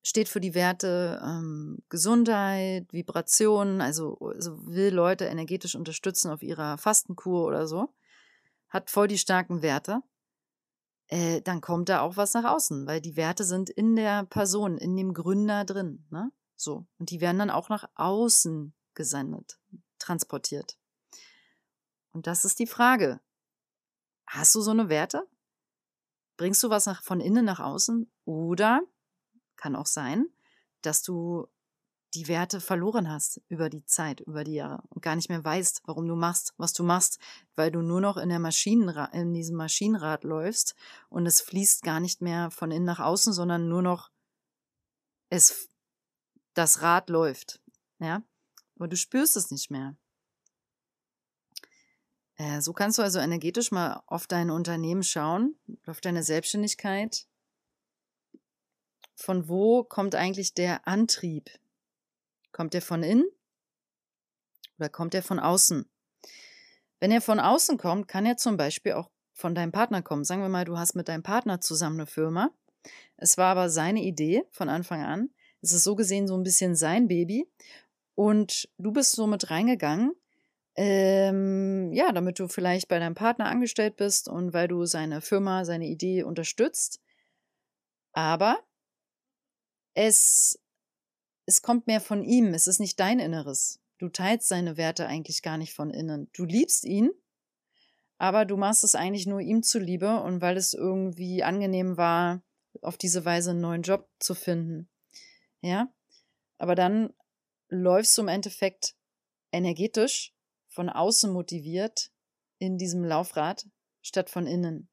steht 0.03 0.29
für 0.29 0.41
die 0.41 0.55
Werte 0.55 1.21
ähm, 1.25 1.79
Gesundheit, 1.89 2.93
Vibration, 2.93 3.81
also, 3.81 4.17
also 4.19 4.67
will 4.67 4.95
Leute 4.95 5.27
energetisch 5.27 5.75
unterstützen 5.75 6.31
auf 6.31 6.43
ihrer 6.43 6.79
Fastenkur 6.79 7.45
oder 7.47 7.67
so, 7.67 7.93
hat 8.69 8.91
voll 8.91 9.09
die 9.09 9.19
starken 9.19 9.63
Werte, 9.63 10.03
äh, 11.11 11.43
dann 11.43 11.61
kommt 11.61 11.89
da 11.89 12.01
auch 12.03 12.17
was 12.17 12.35
nach 12.35 12.45
außen, 12.45 12.87
weil 12.87 13.01
die 13.01 13.17
Werte 13.17 13.43
sind 13.43 13.69
in 13.69 13.97
der 13.97 14.25
Person, 14.25 14.79
in 14.79 14.97
dem 14.97 15.13
Gründer 15.13 15.65
drin. 15.65 16.07
Ne? 16.11 16.31
So. 16.55 16.87
Und 16.99 17.11
die 17.11 17.21
werden 17.21 17.39
dann 17.39 17.51
auch 17.51 17.69
nach 17.69 17.89
außen 17.97 18.73
gesendet, 18.95 19.59
transportiert. 19.99 20.79
Und 22.13 22.29
das 22.29 22.45
ist 22.45 22.61
die 22.61 22.69
Frage. 22.69 23.21
Hast 24.27 24.55
du 24.55 24.61
so 24.61 24.71
eine 24.71 24.89
Werte? 24.89 25.27
Bringst 26.37 26.63
du 26.63 26.71
was 26.71 26.87
nach, 26.87 27.03
von 27.03 27.21
innen 27.21 27.45
nach 27.45 27.61
außen? 27.61 28.11
Oder 28.25 28.81
kann 29.57 29.75
auch 29.75 29.87
sein, 29.87 30.27
dass 30.81 31.03
du 31.03 31.49
die 32.15 32.29
Werte 32.29 32.61
verloren 32.61 33.11
hast 33.11 33.41
über 33.49 33.71
die 33.71 33.85
Zeit, 33.85 34.21
über 34.21 34.45
die 34.45 34.55
Jahre 34.55 34.83
und 34.89 35.03
gar 35.03 35.17
nicht 35.17 35.29
mehr 35.29 35.45
weißt, 35.45 35.83
warum 35.85 36.07
du 36.09 36.17
machst, 36.17 36.55
was 36.57 36.73
du 36.73 36.83
machst, 36.83 37.19
weil 37.55 37.71
du 37.71 37.83
nur 37.83 38.01
noch 38.01 38.17
in 38.17 38.29
der 38.29 38.39
Maschinenrad, 38.39 39.15
in 39.15 39.33
diesem 39.33 39.57
Maschinenrad 39.57 40.25
läufst 40.25 40.75
und 41.09 41.27
es 41.27 41.41
fließt 41.41 41.83
gar 41.83 42.01
nicht 42.01 42.21
mehr 42.21 42.51
von 42.51 42.71
innen 42.71 42.85
nach 42.85 43.01
außen, 43.01 43.33
sondern 43.33 43.69
nur 43.69 43.83
noch 43.83 44.11
es, 45.29 45.69
das 46.55 46.83
Rad 46.83 47.09
läuft, 47.11 47.61
ja, 47.99 48.23
aber 48.77 48.89
du 48.89 48.97
spürst 48.97 49.37
es 49.37 49.51
nicht 49.51 49.71
mehr. 49.71 49.97
Äh, 52.37 52.61
so 52.61 52.73
kannst 52.73 52.99
du 52.99 53.03
also 53.03 53.21
energetisch 53.21 53.71
mal 53.71 54.03
auf 54.07 54.27
dein 54.27 54.51
Unternehmen 54.51 55.05
schauen, 55.05 55.57
auf 55.87 56.01
deine 56.01 56.23
Selbstständigkeit 56.23 57.27
von 59.21 59.49
wo 59.49 59.85
kommt 59.85 60.15
eigentlich 60.15 60.55
der 60.55 60.89
Antrieb? 60.89 61.51
Kommt 62.53 62.75
der 62.75 62.83
von 62.83 63.03
innen 63.03 63.27
oder 64.79 64.89
kommt 64.89 65.15
er 65.15 65.23
von 65.23 65.39
außen? 65.39 65.89
Wenn 67.01 67.11
er 67.11 67.21
von 67.21 67.41
außen 67.41 67.79
kommt, 67.79 68.09
kann 68.09 68.27
er 68.27 68.37
zum 68.37 68.57
Beispiel 68.57 68.93
auch 68.93 69.11
von 69.33 69.55
deinem 69.55 69.73
Partner 69.73 70.03
kommen. 70.03 70.25
Sagen 70.25 70.43
wir 70.43 70.49
mal, 70.49 70.65
du 70.65 70.79
hast 70.79 70.95
mit 70.95 71.09
deinem 71.09 71.23
Partner 71.23 71.61
zusammen 71.61 72.01
eine 72.01 72.07
Firma. 72.07 72.51
Es 73.17 73.39
war 73.39 73.47
aber 73.47 73.71
seine 73.71 74.03
Idee 74.03 74.45
von 74.51 74.69
Anfang 74.69 75.03
an. 75.03 75.31
Es 75.63 75.73
ist 75.73 75.85
so 75.85 75.95
gesehen 75.95 76.27
so 76.27 76.37
ein 76.37 76.43
bisschen 76.43 76.75
sein 76.75 77.09
Baby. 77.09 77.51
Und 78.15 78.69
du 78.79 78.93
bist 78.93 79.13
so 79.13 79.27
mit 79.27 79.51
reingegangen, 79.51 80.13
ähm, 80.77 81.93
ja, 81.93 82.13
damit 82.13 82.39
du 82.39 82.49
vielleicht 82.49 82.89
bei 82.89 82.99
deinem 82.99 83.15
Partner 83.15 83.47
angestellt 83.47 83.97
bist 83.97 84.29
und 84.29 84.53
weil 84.53 84.69
du 84.69 84.85
seine 84.85 85.21
Firma, 85.21 85.65
seine 85.65 85.87
Idee 85.87 86.23
unterstützt. 86.23 87.01
Aber 88.13 88.59
es, 89.95 90.59
es 91.51 91.63
kommt 91.63 91.89
mehr 91.89 92.01
von 92.01 92.23
ihm, 92.23 92.55
es 92.55 92.69
ist 92.69 92.79
nicht 92.79 93.01
dein 93.01 93.19
Inneres. 93.19 93.81
Du 93.99 94.09
teilst 94.09 94.47
seine 94.47 94.77
Werte 94.77 95.09
eigentlich 95.09 95.43
gar 95.43 95.59
nicht 95.59 95.75
von 95.75 95.91
innen. 95.91 96.31
Du 96.33 96.45
liebst 96.45 96.85
ihn, 96.85 97.11
aber 98.19 98.45
du 98.45 98.57
machst 98.57 98.85
es 98.85 98.95
eigentlich 98.95 99.27
nur 99.27 99.41
ihm 99.41 99.65
zuliebe 99.65 100.21
und 100.21 100.41
weil 100.41 100.57
es 100.57 100.75
irgendwie 100.75 101.43
angenehm 101.43 101.97
war, 101.97 102.41
auf 102.83 102.97
diese 102.97 103.25
Weise 103.25 103.51
einen 103.51 103.63
neuen 103.63 103.83
Job 103.83 104.09
zu 104.21 104.37
finden. 104.37 104.89
Ja? 105.61 105.93
Aber 106.59 106.77
dann 106.77 107.13
läufst 107.69 108.17
du 108.17 108.23
im 108.23 108.29
Endeffekt 108.29 108.95
energetisch 109.51 110.33
von 110.69 110.89
außen 110.89 111.33
motiviert 111.33 112.13
in 112.59 112.79
diesem 112.79 113.03
Laufrad 113.03 113.67
statt 114.03 114.31
von 114.31 114.47
innen. 114.47 114.89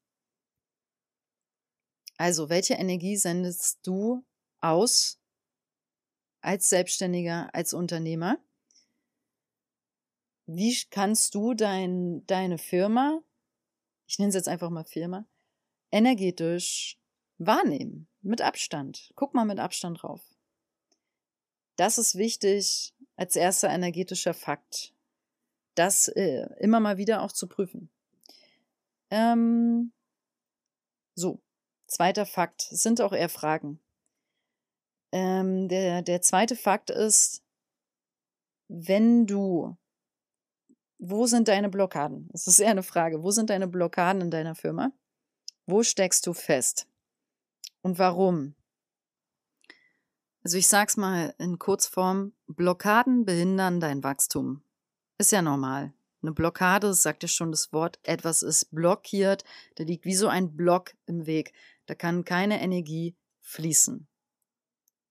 Also, 2.16 2.48
welche 2.48 2.74
Energie 2.74 3.16
sendest 3.16 3.86
du 3.86 4.26
aus 4.60 5.17
als 6.48 6.70
Selbstständiger, 6.70 7.54
als 7.54 7.74
Unternehmer? 7.74 8.38
Wie 10.46 10.74
kannst 10.90 11.34
du 11.34 11.52
dein, 11.52 12.26
deine 12.26 12.56
Firma, 12.56 13.20
ich 14.06 14.18
nenne 14.18 14.30
es 14.30 14.34
jetzt 14.34 14.48
einfach 14.48 14.70
mal 14.70 14.86
Firma, 14.86 15.26
energetisch 15.90 16.98
wahrnehmen? 17.36 18.08
Mit 18.22 18.40
Abstand. 18.40 19.12
Guck 19.14 19.34
mal 19.34 19.44
mit 19.44 19.58
Abstand 19.58 20.02
drauf. 20.02 20.22
Das 21.76 21.98
ist 21.98 22.14
wichtig 22.14 22.94
als 23.16 23.36
erster 23.36 23.68
energetischer 23.68 24.32
Fakt. 24.32 24.94
Das 25.74 26.08
äh, 26.08 26.48
immer 26.60 26.80
mal 26.80 26.96
wieder 26.96 27.20
auch 27.20 27.32
zu 27.32 27.46
prüfen. 27.46 27.90
Ähm, 29.10 29.92
so, 31.14 31.42
zweiter 31.86 32.24
Fakt. 32.24 32.62
sind 32.62 33.02
auch 33.02 33.12
eher 33.12 33.28
Fragen. 33.28 33.80
Ähm, 35.12 35.68
der, 35.68 36.02
der 36.02 36.20
zweite 36.22 36.56
Fakt 36.56 36.90
ist, 36.90 37.42
wenn 38.68 39.26
du, 39.26 39.76
wo 40.98 41.26
sind 41.26 41.48
deine 41.48 41.68
Blockaden? 41.68 42.28
Das 42.32 42.46
ist 42.46 42.58
eher 42.58 42.70
eine 42.70 42.82
Frage. 42.82 43.22
Wo 43.22 43.30
sind 43.30 43.50
deine 43.50 43.68
Blockaden 43.68 44.22
in 44.22 44.30
deiner 44.30 44.54
Firma? 44.54 44.92
Wo 45.66 45.82
steckst 45.82 46.26
du 46.26 46.32
fest? 46.32 46.86
Und 47.82 47.98
warum? 47.98 48.54
Also 50.42 50.56
ich 50.58 50.68
sag's 50.68 50.96
mal 50.96 51.34
in 51.38 51.58
Kurzform, 51.58 52.32
Blockaden 52.46 53.24
behindern 53.24 53.80
dein 53.80 54.02
Wachstum. 54.02 54.62
Ist 55.18 55.32
ja 55.32 55.42
normal. 55.42 55.92
Eine 56.22 56.32
Blockade, 56.32 56.94
sagt 56.94 57.22
ja 57.22 57.28
schon 57.28 57.52
das 57.52 57.72
Wort, 57.72 58.00
etwas 58.02 58.42
ist 58.42 58.74
blockiert, 58.74 59.44
da 59.76 59.84
liegt 59.84 60.04
wie 60.04 60.14
so 60.14 60.26
ein 60.26 60.56
Block 60.56 60.94
im 61.06 61.26
Weg. 61.26 61.52
Da 61.86 61.94
kann 61.94 62.24
keine 62.24 62.60
Energie 62.60 63.14
fließen. 63.40 64.07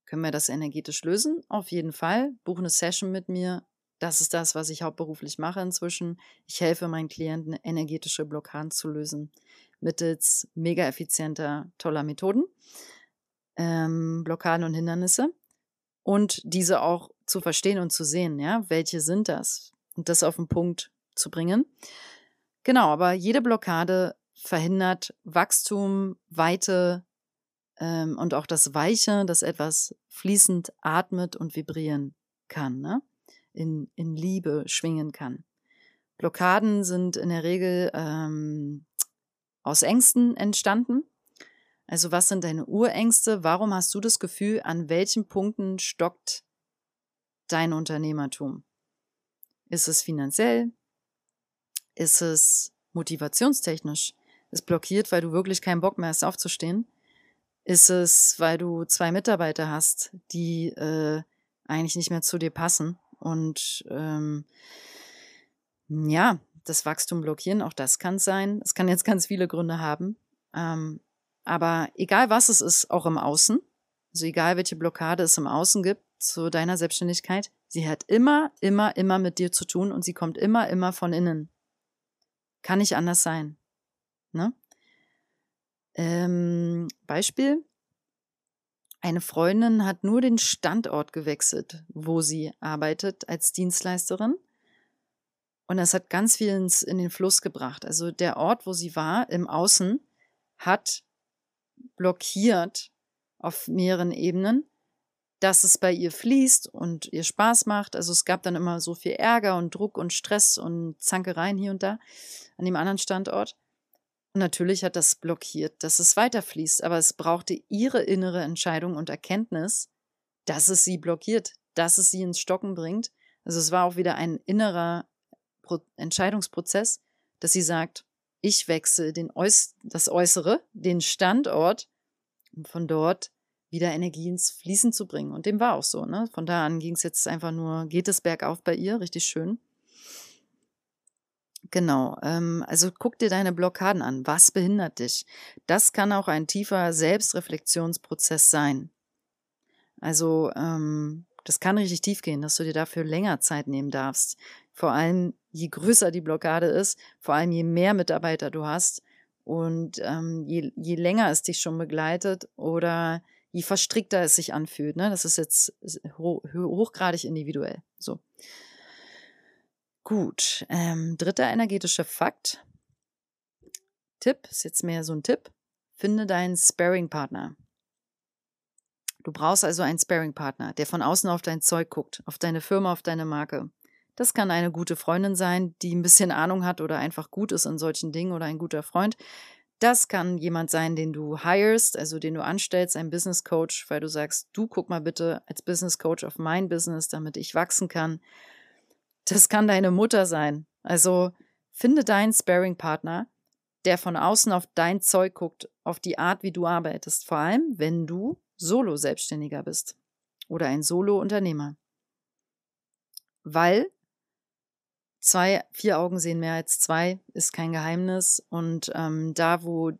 Können 0.07 0.23
wir 0.23 0.31
das 0.31 0.49
energetisch 0.49 1.03
lösen? 1.03 1.41
Auf 1.49 1.69
jeden 1.69 1.91
Fall. 1.91 2.31
Buch 2.45 2.57
eine 2.57 2.69
Session 2.69 3.11
mit 3.11 3.27
mir. 3.27 3.63
Das 3.99 4.21
ist 4.21 4.33
das, 4.33 4.55
was 4.55 4.69
ich 4.69 4.81
hauptberuflich 4.81 5.37
mache 5.37 5.59
inzwischen. 5.59 6.19
Ich 6.47 6.61
helfe 6.61 6.87
meinen 6.87 7.09
Klienten, 7.09 7.53
energetische 7.61 8.25
Blockaden 8.25 8.71
zu 8.71 8.87
lösen. 8.87 9.31
Mittels 9.81 10.47
mega 10.55 10.87
effizienter, 10.87 11.69
toller 11.77 12.03
Methoden. 12.03 12.45
Ähm, 13.57 14.23
Blockaden 14.23 14.65
und 14.65 14.73
Hindernisse. 14.73 15.33
Und 16.03 16.41
diese 16.45 16.81
auch 16.81 17.11
zu 17.25 17.41
verstehen 17.41 17.79
und 17.79 17.91
zu 17.91 18.05
sehen, 18.05 18.39
ja, 18.39 18.63
welche 18.69 19.01
sind 19.01 19.27
das? 19.27 19.73
Und 19.97 20.07
das 20.07 20.23
auf 20.23 20.37
den 20.37 20.47
Punkt 20.47 20.89
zu 21.15 21.29
bringen. 21.29 21.65
Genau, 22.63 22.87
aber 22.87 23.11
jede 23.11 23.41
Blockade 23.41 24.15
verhindert 24.33 25.13
Wachstum, 25.25 26.17
Weite, 26.29 27.03
ähm, 27.79 28.17
und 28.17 28.33
auch 28.33 28.45
das 28.45 28.73
Weiche, 28.73 29.25
das 29.25 29.41
etwas 29.41 29.95
fließend 30.07 30.73
atmet 30.81 31.35
und 31.35 31.55
vibrieren 31.55 32.15
kann, 32.47 32.79
ne? 32.79 33.01
in, 33.53 33.91
in 33.95 34.15
Liebe 34.15 34.63
schwingen 34.67 35.11
kann. 35.11 35.43
Blockaden 36.17 36.83
sind 36.83 37.15
in 37.15 37.29
der 37.29 37.43
Regel 37.43 37.91
ähm, 37.93 38.85
aus 39.63 39.83
Ängsten 39.83 40.35
entstanden. 40.35 41.03
Also 41.85 42.11
was 42.11 42.27
sind 42.27 42.43
deine 42.43 42.65
Urängste? 42.65 43.43
Warum 43.43 43.73
hast 43.73 43.93
du 43.93 43.99
das 43.99 44.19
Gefühl, 44.19 44.61
an 44.63 44.89
welchen 44.89 45.27
Punkten 45.27 45.79
stockt 45.79 46.43
dein 47.47 47.73
Unternehmertum? 47.73 48.63
Ist 49.69 49.87
es 49.87 50.01
finanziell? 50.01 50.71
Ist 51.95 52.21
es 52.21 52.73
motivationstechnisch? 52.93 54.13
Ist 54.51 54.65
blockiert, 54.65 55.11
weil 55.11 55.21
du 55.21 55.31
wirklich 55.31 55.61
keinen 55.61 55.81
Bock 55.81 55.97
mehr 55.97 56.09
hast 56.09 56.23
aufzustehen? 56.23 56.87
Ist 57.67 57.89
es, 57.89 58.35
weil 58.39 58.57
du 58.57 58.85
zwei 58.85 59.11
Mitarbeiter 59.11 59.69
hast, 59.69 60.11
die 60.31 60.69
äh, 60.69 61.21
eigentlich 61.67 61.97
nicht 61.97 62.09
mehr 62.09 62.21
zu 62.21 62.37
dir 62.37 62.49
passen 62.49 62.97
und 63.19 63.83
ähm, 63.89 64.45
ja, 65.89 66.39
das 66.63 66.85
Wachstum 66.85 67.19
blockieren, 67.19 67.61
auch 67.61 67.73
das 67.73 67.99
kann 67.99 68.19
sein. 68.19 68.61
Es 68.63 68.73
kann 68.73 68.87
jetzt 68.87 69.03
ganz 69.03 69.25
viele 69.25 69.49
Gründe 69.49 69.79
haben. 69.79 70.15
Ähm, 70.55 71.01
aber 71.43 71.89
egal 71.95 72.29
was 72.29 72.47
es 72.47 72.61
ist, 72.61 72.89
auch 72.89 73.05
im 73.05 73.17
Außen, 73.17 73.59
also 74.13 74.25
egal 74.25 74.55
welche 74.55 74.77
Blockade 74.77 75.23
es 75.23 75.37
im 75.37 75.45
Außen 75.45 75.83
gibt 75.83 76.05
zu 76.19 76.49
deiner 76.49 76.77
Selbstständigkeit, 76.77 77.51
sie 77.67 77.89
hat 77.89 78.05
immer, 78.07 78.53
immer, 78.61 78.95
immer 78.95 79.19
mit 79.19 79.39
dir 79.39 79.51
zu 79.51 79.65
tun 79.65 79.91
und 79.91 80.05
sie 80.05 80.13
kommt 80.13 80.37
immer, 80.37 80.69
immer 80.69 80.93
von 80.93 81.11
innen. 81.11 81.49
Kann 82.61 82.79
nicht 82.79 82.95
anders 82.95 83.23
sein. 83.23 83.57
Ne? 84.31 84.53
Ähm, 85.97 86.87
Beispiel. 87.07 87.65
Eine 89.01 89.21
Freundin 89.21 89.85
hat 89.85 90.03
nur 90.03 90.21
den 90.21 90.37
Standort 90.37 91.11
gewechselt, 91.11 91.83
wo 91.89 92.21
sie 92.21 92.51
arbeitet 92.59 93.27
als 93.29 93.51
Dienstleisterin. 93.51 94.35
Und 95.67 95.77
das 95.77 95.93
hat 95.93 96.09
ganz 96.09 96.37
viel 96.37 96.49
ins, 96.49 96.81
in 96.81 96.97
den 96.97 97.09
Fluss 97.09 97.41
gebracht. 97.41 97.85
Also 97.85 98.11
der 98.11 98.37
Ort, 98.37 98.65
wo 98.65 98.73
sie 98.73 98.95
war, 98.95 99.29
im 99.29 99.47
Außen, 99.47 99.99
hat 100.57 101.03
blockiert 101.97 102.91
auf 103.39 103.67
mehreren 103.67 104.11
Ebenen, 104.11 104.69
dass 105.39 105.63
es 105.63 105.77
bei 105.77 105.91
ihr 105.91 106.11
fließt 106.11 106.67
und 106.67 107.11
ihr 107.11 107.23
Spaß 107.23 107.65
macht. 107.65 107.95
Also 107.95 108.11
es 108.11 108.25
gab 108.25 108.43
dann 108.43 108.55
immer 108.55 108.79
so 108.79 108.95
viel 108.95 109.13
Ärger 109.13 109.57
und 109.57 109.75
Druck 109.75 109.97
und 109.97 110.13
Stress 110.13 110.57
und 110.57 110.99
Zankereien 111.01 111.57
hier 111.57 111.71
und 111.71 111.83
da 111.83 111.99
an 112.57 112.65
dem 112.65 112.75
anderen 112.75 112.97
Standort. 112.97 113.55
Natürlich 114.33 114.83
hat 114.83 114.95
das 114.95 115.15
blockiert, 115.15 115.83
dass 115.83 115.99
es 115.99 116.15
weiterfließt, 116.15 116.83
aber 116.83 116.97
es 116.97 117.13
brauchte 117.13 117.61
ihre 117.69 118.03
innere 118.03 118.41
Entscheidung 118.41 118.95
und 118.95 119.09
Erkenntnis, 119.09 119.89
dass 120.45 120.69
es 120.69 120.83
sie 120.83 120.97
blockiert, 120.97 121.53
dass 121.73 121.97
es 121.97 122.11
sie 122.11 122.21
ins 122.21 122.39
Stocken 122.39 122.75
bringt. 122.75 123.11
Also 123.43 123.59
es 123.59 123.71
war 123.71 123.85
auch 123.85 123.95
wieder 123.95 124.15
ein 124.15 124.39
innerer 124.45 125.07
Pro 125.61 125.79
Entscheidungsprozess, 125.95 127.01
dass 127.39 127.51
sie 127.51 127.61
sagt, 127.61 128.05
ich 128.41 128.67
wechsle 128.67 129.13
den 129.13 129.31
Äuß 129.35 129.75
das 129.83 130.09
Äußere, 130.09 130.61
den 130.73 131.01
Standort, 131.01 131.89
um 132.55 132.65
von 132.65 132.87
dort 132.87 133.31
wieder 133.69 133.91
Energie 133.91 134.29
ins 134.29 134.51
Fließen 134.51 134.93
zu 134.93 135.07
bringen. 135.07 135.31
Und 135.31 135.45
dem 135.45 135.59
war 135.59 135.73
auch 135.73 135.83
so. 135.83 136.05
Ne? 136.05 136.27
Von 136.31 136.45
da 136.45 136.65
an 136.65 136.79
ging 136.79 136.93
es 136.93 137.03
jetzt 137.03 137.27
einfach 137.27 137.51
nur, 137.51 137.87
geht 137.87 138.07
es 138.07 138.21
bergauf 138.21 138.61
bei 138.61 138.75
ihr, 138.75 138.99
richtig 138.99 139.25
schön. 139.25 139.59
Genau, 141.71 142.17
ähm, 142.21 142.63
also 142.67 142.91
guck 142.97 143.17
dir 143.19 143.29
deine 143.29 143.51
Blockaden 143.51 144.01
an. 144.01 144.25
Was 144.25 144.51
behindert 144.51 144.99
dich? 144.99 145.25
Das 145.65 145.91
kann 145.91 146.11
auch 146.11 146.27
ein 146.27 146.47
tiefer 146.47 146.93
Selbstreflexionsprozess 146.93 148.49
sein. 148.49 148.89
Also 149.99 150.51
ähm, 150.55 151.25
das 151.43 151.59
kann 151.59 151.77
richtig 151.77 152.01
tief 152.01 152.21
gehen, 152.21 152.41
dass 152.41 152.55
du 152.55 152.63
dir 152.63 152.73
dafür 152.73 153.03
länger 153.03 153.39
Zeit 153.39 153.67
nehmen 153.67 153.89
darfst. 153.89 154.37
Vor 154.73 154.91
allem, 154.91 155.33
je 155.51 155.69
größer 155.69 156.11
die 156.11 156.21
Blockade 156.21 156.67
ist, 156.67 156.99
vor 157.19 157.35
allem 157.35 157.51
je 157.51 157.63
mehr 157.63 157.93
Mitarbeiter 157.93 158.51
du 158.51 158.65
hast 158.65 159.01
und 159.43 159.99
ähm, 160.03 160.45
je, 160.45 160.71
je 160.75 160.95
länger 160.95 161.31
es 161.31 161.41
dich 161.41 161.59
schon 161.59 161.77
begleitet 161.77 162.47
oder 162.57 163.23
je 163.51 163.63
verstrickter 163.63 164.21
es 164.21 164.35
sich 164.35 164.53
anfühlt. 164.53 164.97
Ne? 164.97 165.09
Das 165.09 165.25
ist 165.25 165.37
jetzt 165.37 165.73
ho 166.17 166.43
hochgradig 166.53 167.23
individuell. 167.23 167.81
So. 167.97 168.19
Gut. 170.07 170.65
Ähm, 170.69 171.17
dritter 171.17 171.51
energetischer 171.51 172.05
Fakt. 172.05 172.63
Tipp, 174.21 174.47
ist 174.49 174.63
jetzt 174.63 174.85
mehr 174.85 175.03
so 175.03 175.11
ein 175.11 175.21
Tipp. 175.21 175.51
Finde 175.95 176.25
deinen 176.25 176.55
Sparing-Partner. 176.55 177.57
Du 179.25 179.33
brauchst 179.33 179.65
also 179.65 179.83
einen 179.83 179.99
Sparing-Partner, 179.99 180.71
der 180.71 180.85
von 180.85 181.01
außen 181.01 181.29
auf 181.29 181.41
dein 181.41 181.59
Zeug 181.59 181.89
guckt, 181.89 182.23
auf 182.25 182.37
deine 182.37 182.61
Firma, 182.61 182.93
auf 182.93 183.01
deine 183.01 183.25
Marke. 183.25 183.69
Das 184.15 184.33
kann 184.33 184.49
eine 184.49 184.71
gute 184.71 184.95
Freundin 184.95 185.35
sein, 185.35 185.75
die 185.81 185.93
ein 185.93 186.03
bisschen 186.03 186.31
Ahnung 186.31 186.63
hat 186.63 186.79
oder 186.79 186.97
einfach 186.99 187.29
gut 187.29 187.51
ist 187.51 187.65
in 187.65 187.77
solchen 187.77 188.13
Dingen 188.13 188.31
oder 188.31 188.45
ein 188.45 188.59
guter 188.59 188.83
Freund. 188.83 189.17
Das 189.79 190.07
kann 190.07 190.37
jemand 190.37 190.69
sein, 190.71 190.95
den 190.95 191.11
du 191.11 191.37
hirest, 191.37 191.97
also 191.97 192.17
den 192.17 192.35
du 192.35 192.41
anstellst, 192.41 192.95
ein 192.95 193.09
Business 193.09 193.43
Coach, 193.43 193.89
weil 193.89 193.99
du 193.99 194.07
sagst, 194.07 194.47
du 194.53 194.67
guck 194.67 194.87
mal 194.87 195.01
bitte 195.01 195.41
als 195.47 195.61
Business 195.61 195.97
Coach 195.97 196.23
auf 196.23 196.37
mein 196.37 196.69
Business, 196.69 197.09
damit 197.09 197.35
ich 197.35 197.55
wachsen 197.55 197.89
kann. 197.89 198.21
Das 199.27 199.49
kann 199.49 199.67
deine 199.67 199.91
Mutter 199.91 200.25
sein. 200.25 200.65
Also 200.83 201.31
finde 201.71 202.05
deinen 202.05 202.31
Sparing-Partner, 202.31 203.27
der 203.83 203.97
von 203.97 204.15
außen 204.15 204.53
auf 204.53 204.67
dein 204.73 205.01
Zeug 205.01 205.33
guckt, 205.33 205.69
auf 205.83 205.99
die 205.99 206.17
Art, 206.17 206.43
wie 206.43 206.51
du 206.51 206.65
arbeitest. 206.65 207.27
Vor 207.27 207.37
allem, 207.37 207.73
wenn 207.77 208.07
du 208.07 208.39
Solo-Selbstständiger 208.55 209.63
bist 209.63 209.97
oder 210.47 210.67
ein 210.67 210.81
Solo-Unternehmer. 210.81 211.75
Weil 213.43 213.91
zwei, 215.19 215.63
vier 215.71 215.99
Augen 215.99 216.19
sehen 216.19 216.39
mehr 216.39 216.53
als 216.53 216.79
zwei, 216.79 217.19
ist 217.33 217.51
kein 217.51 217.73
Geheimnis. 217.73 218.41
Und 218.49 218.91
ähm, 218.95 219.33
da, 219.33 219.61
wo 219.63 219.91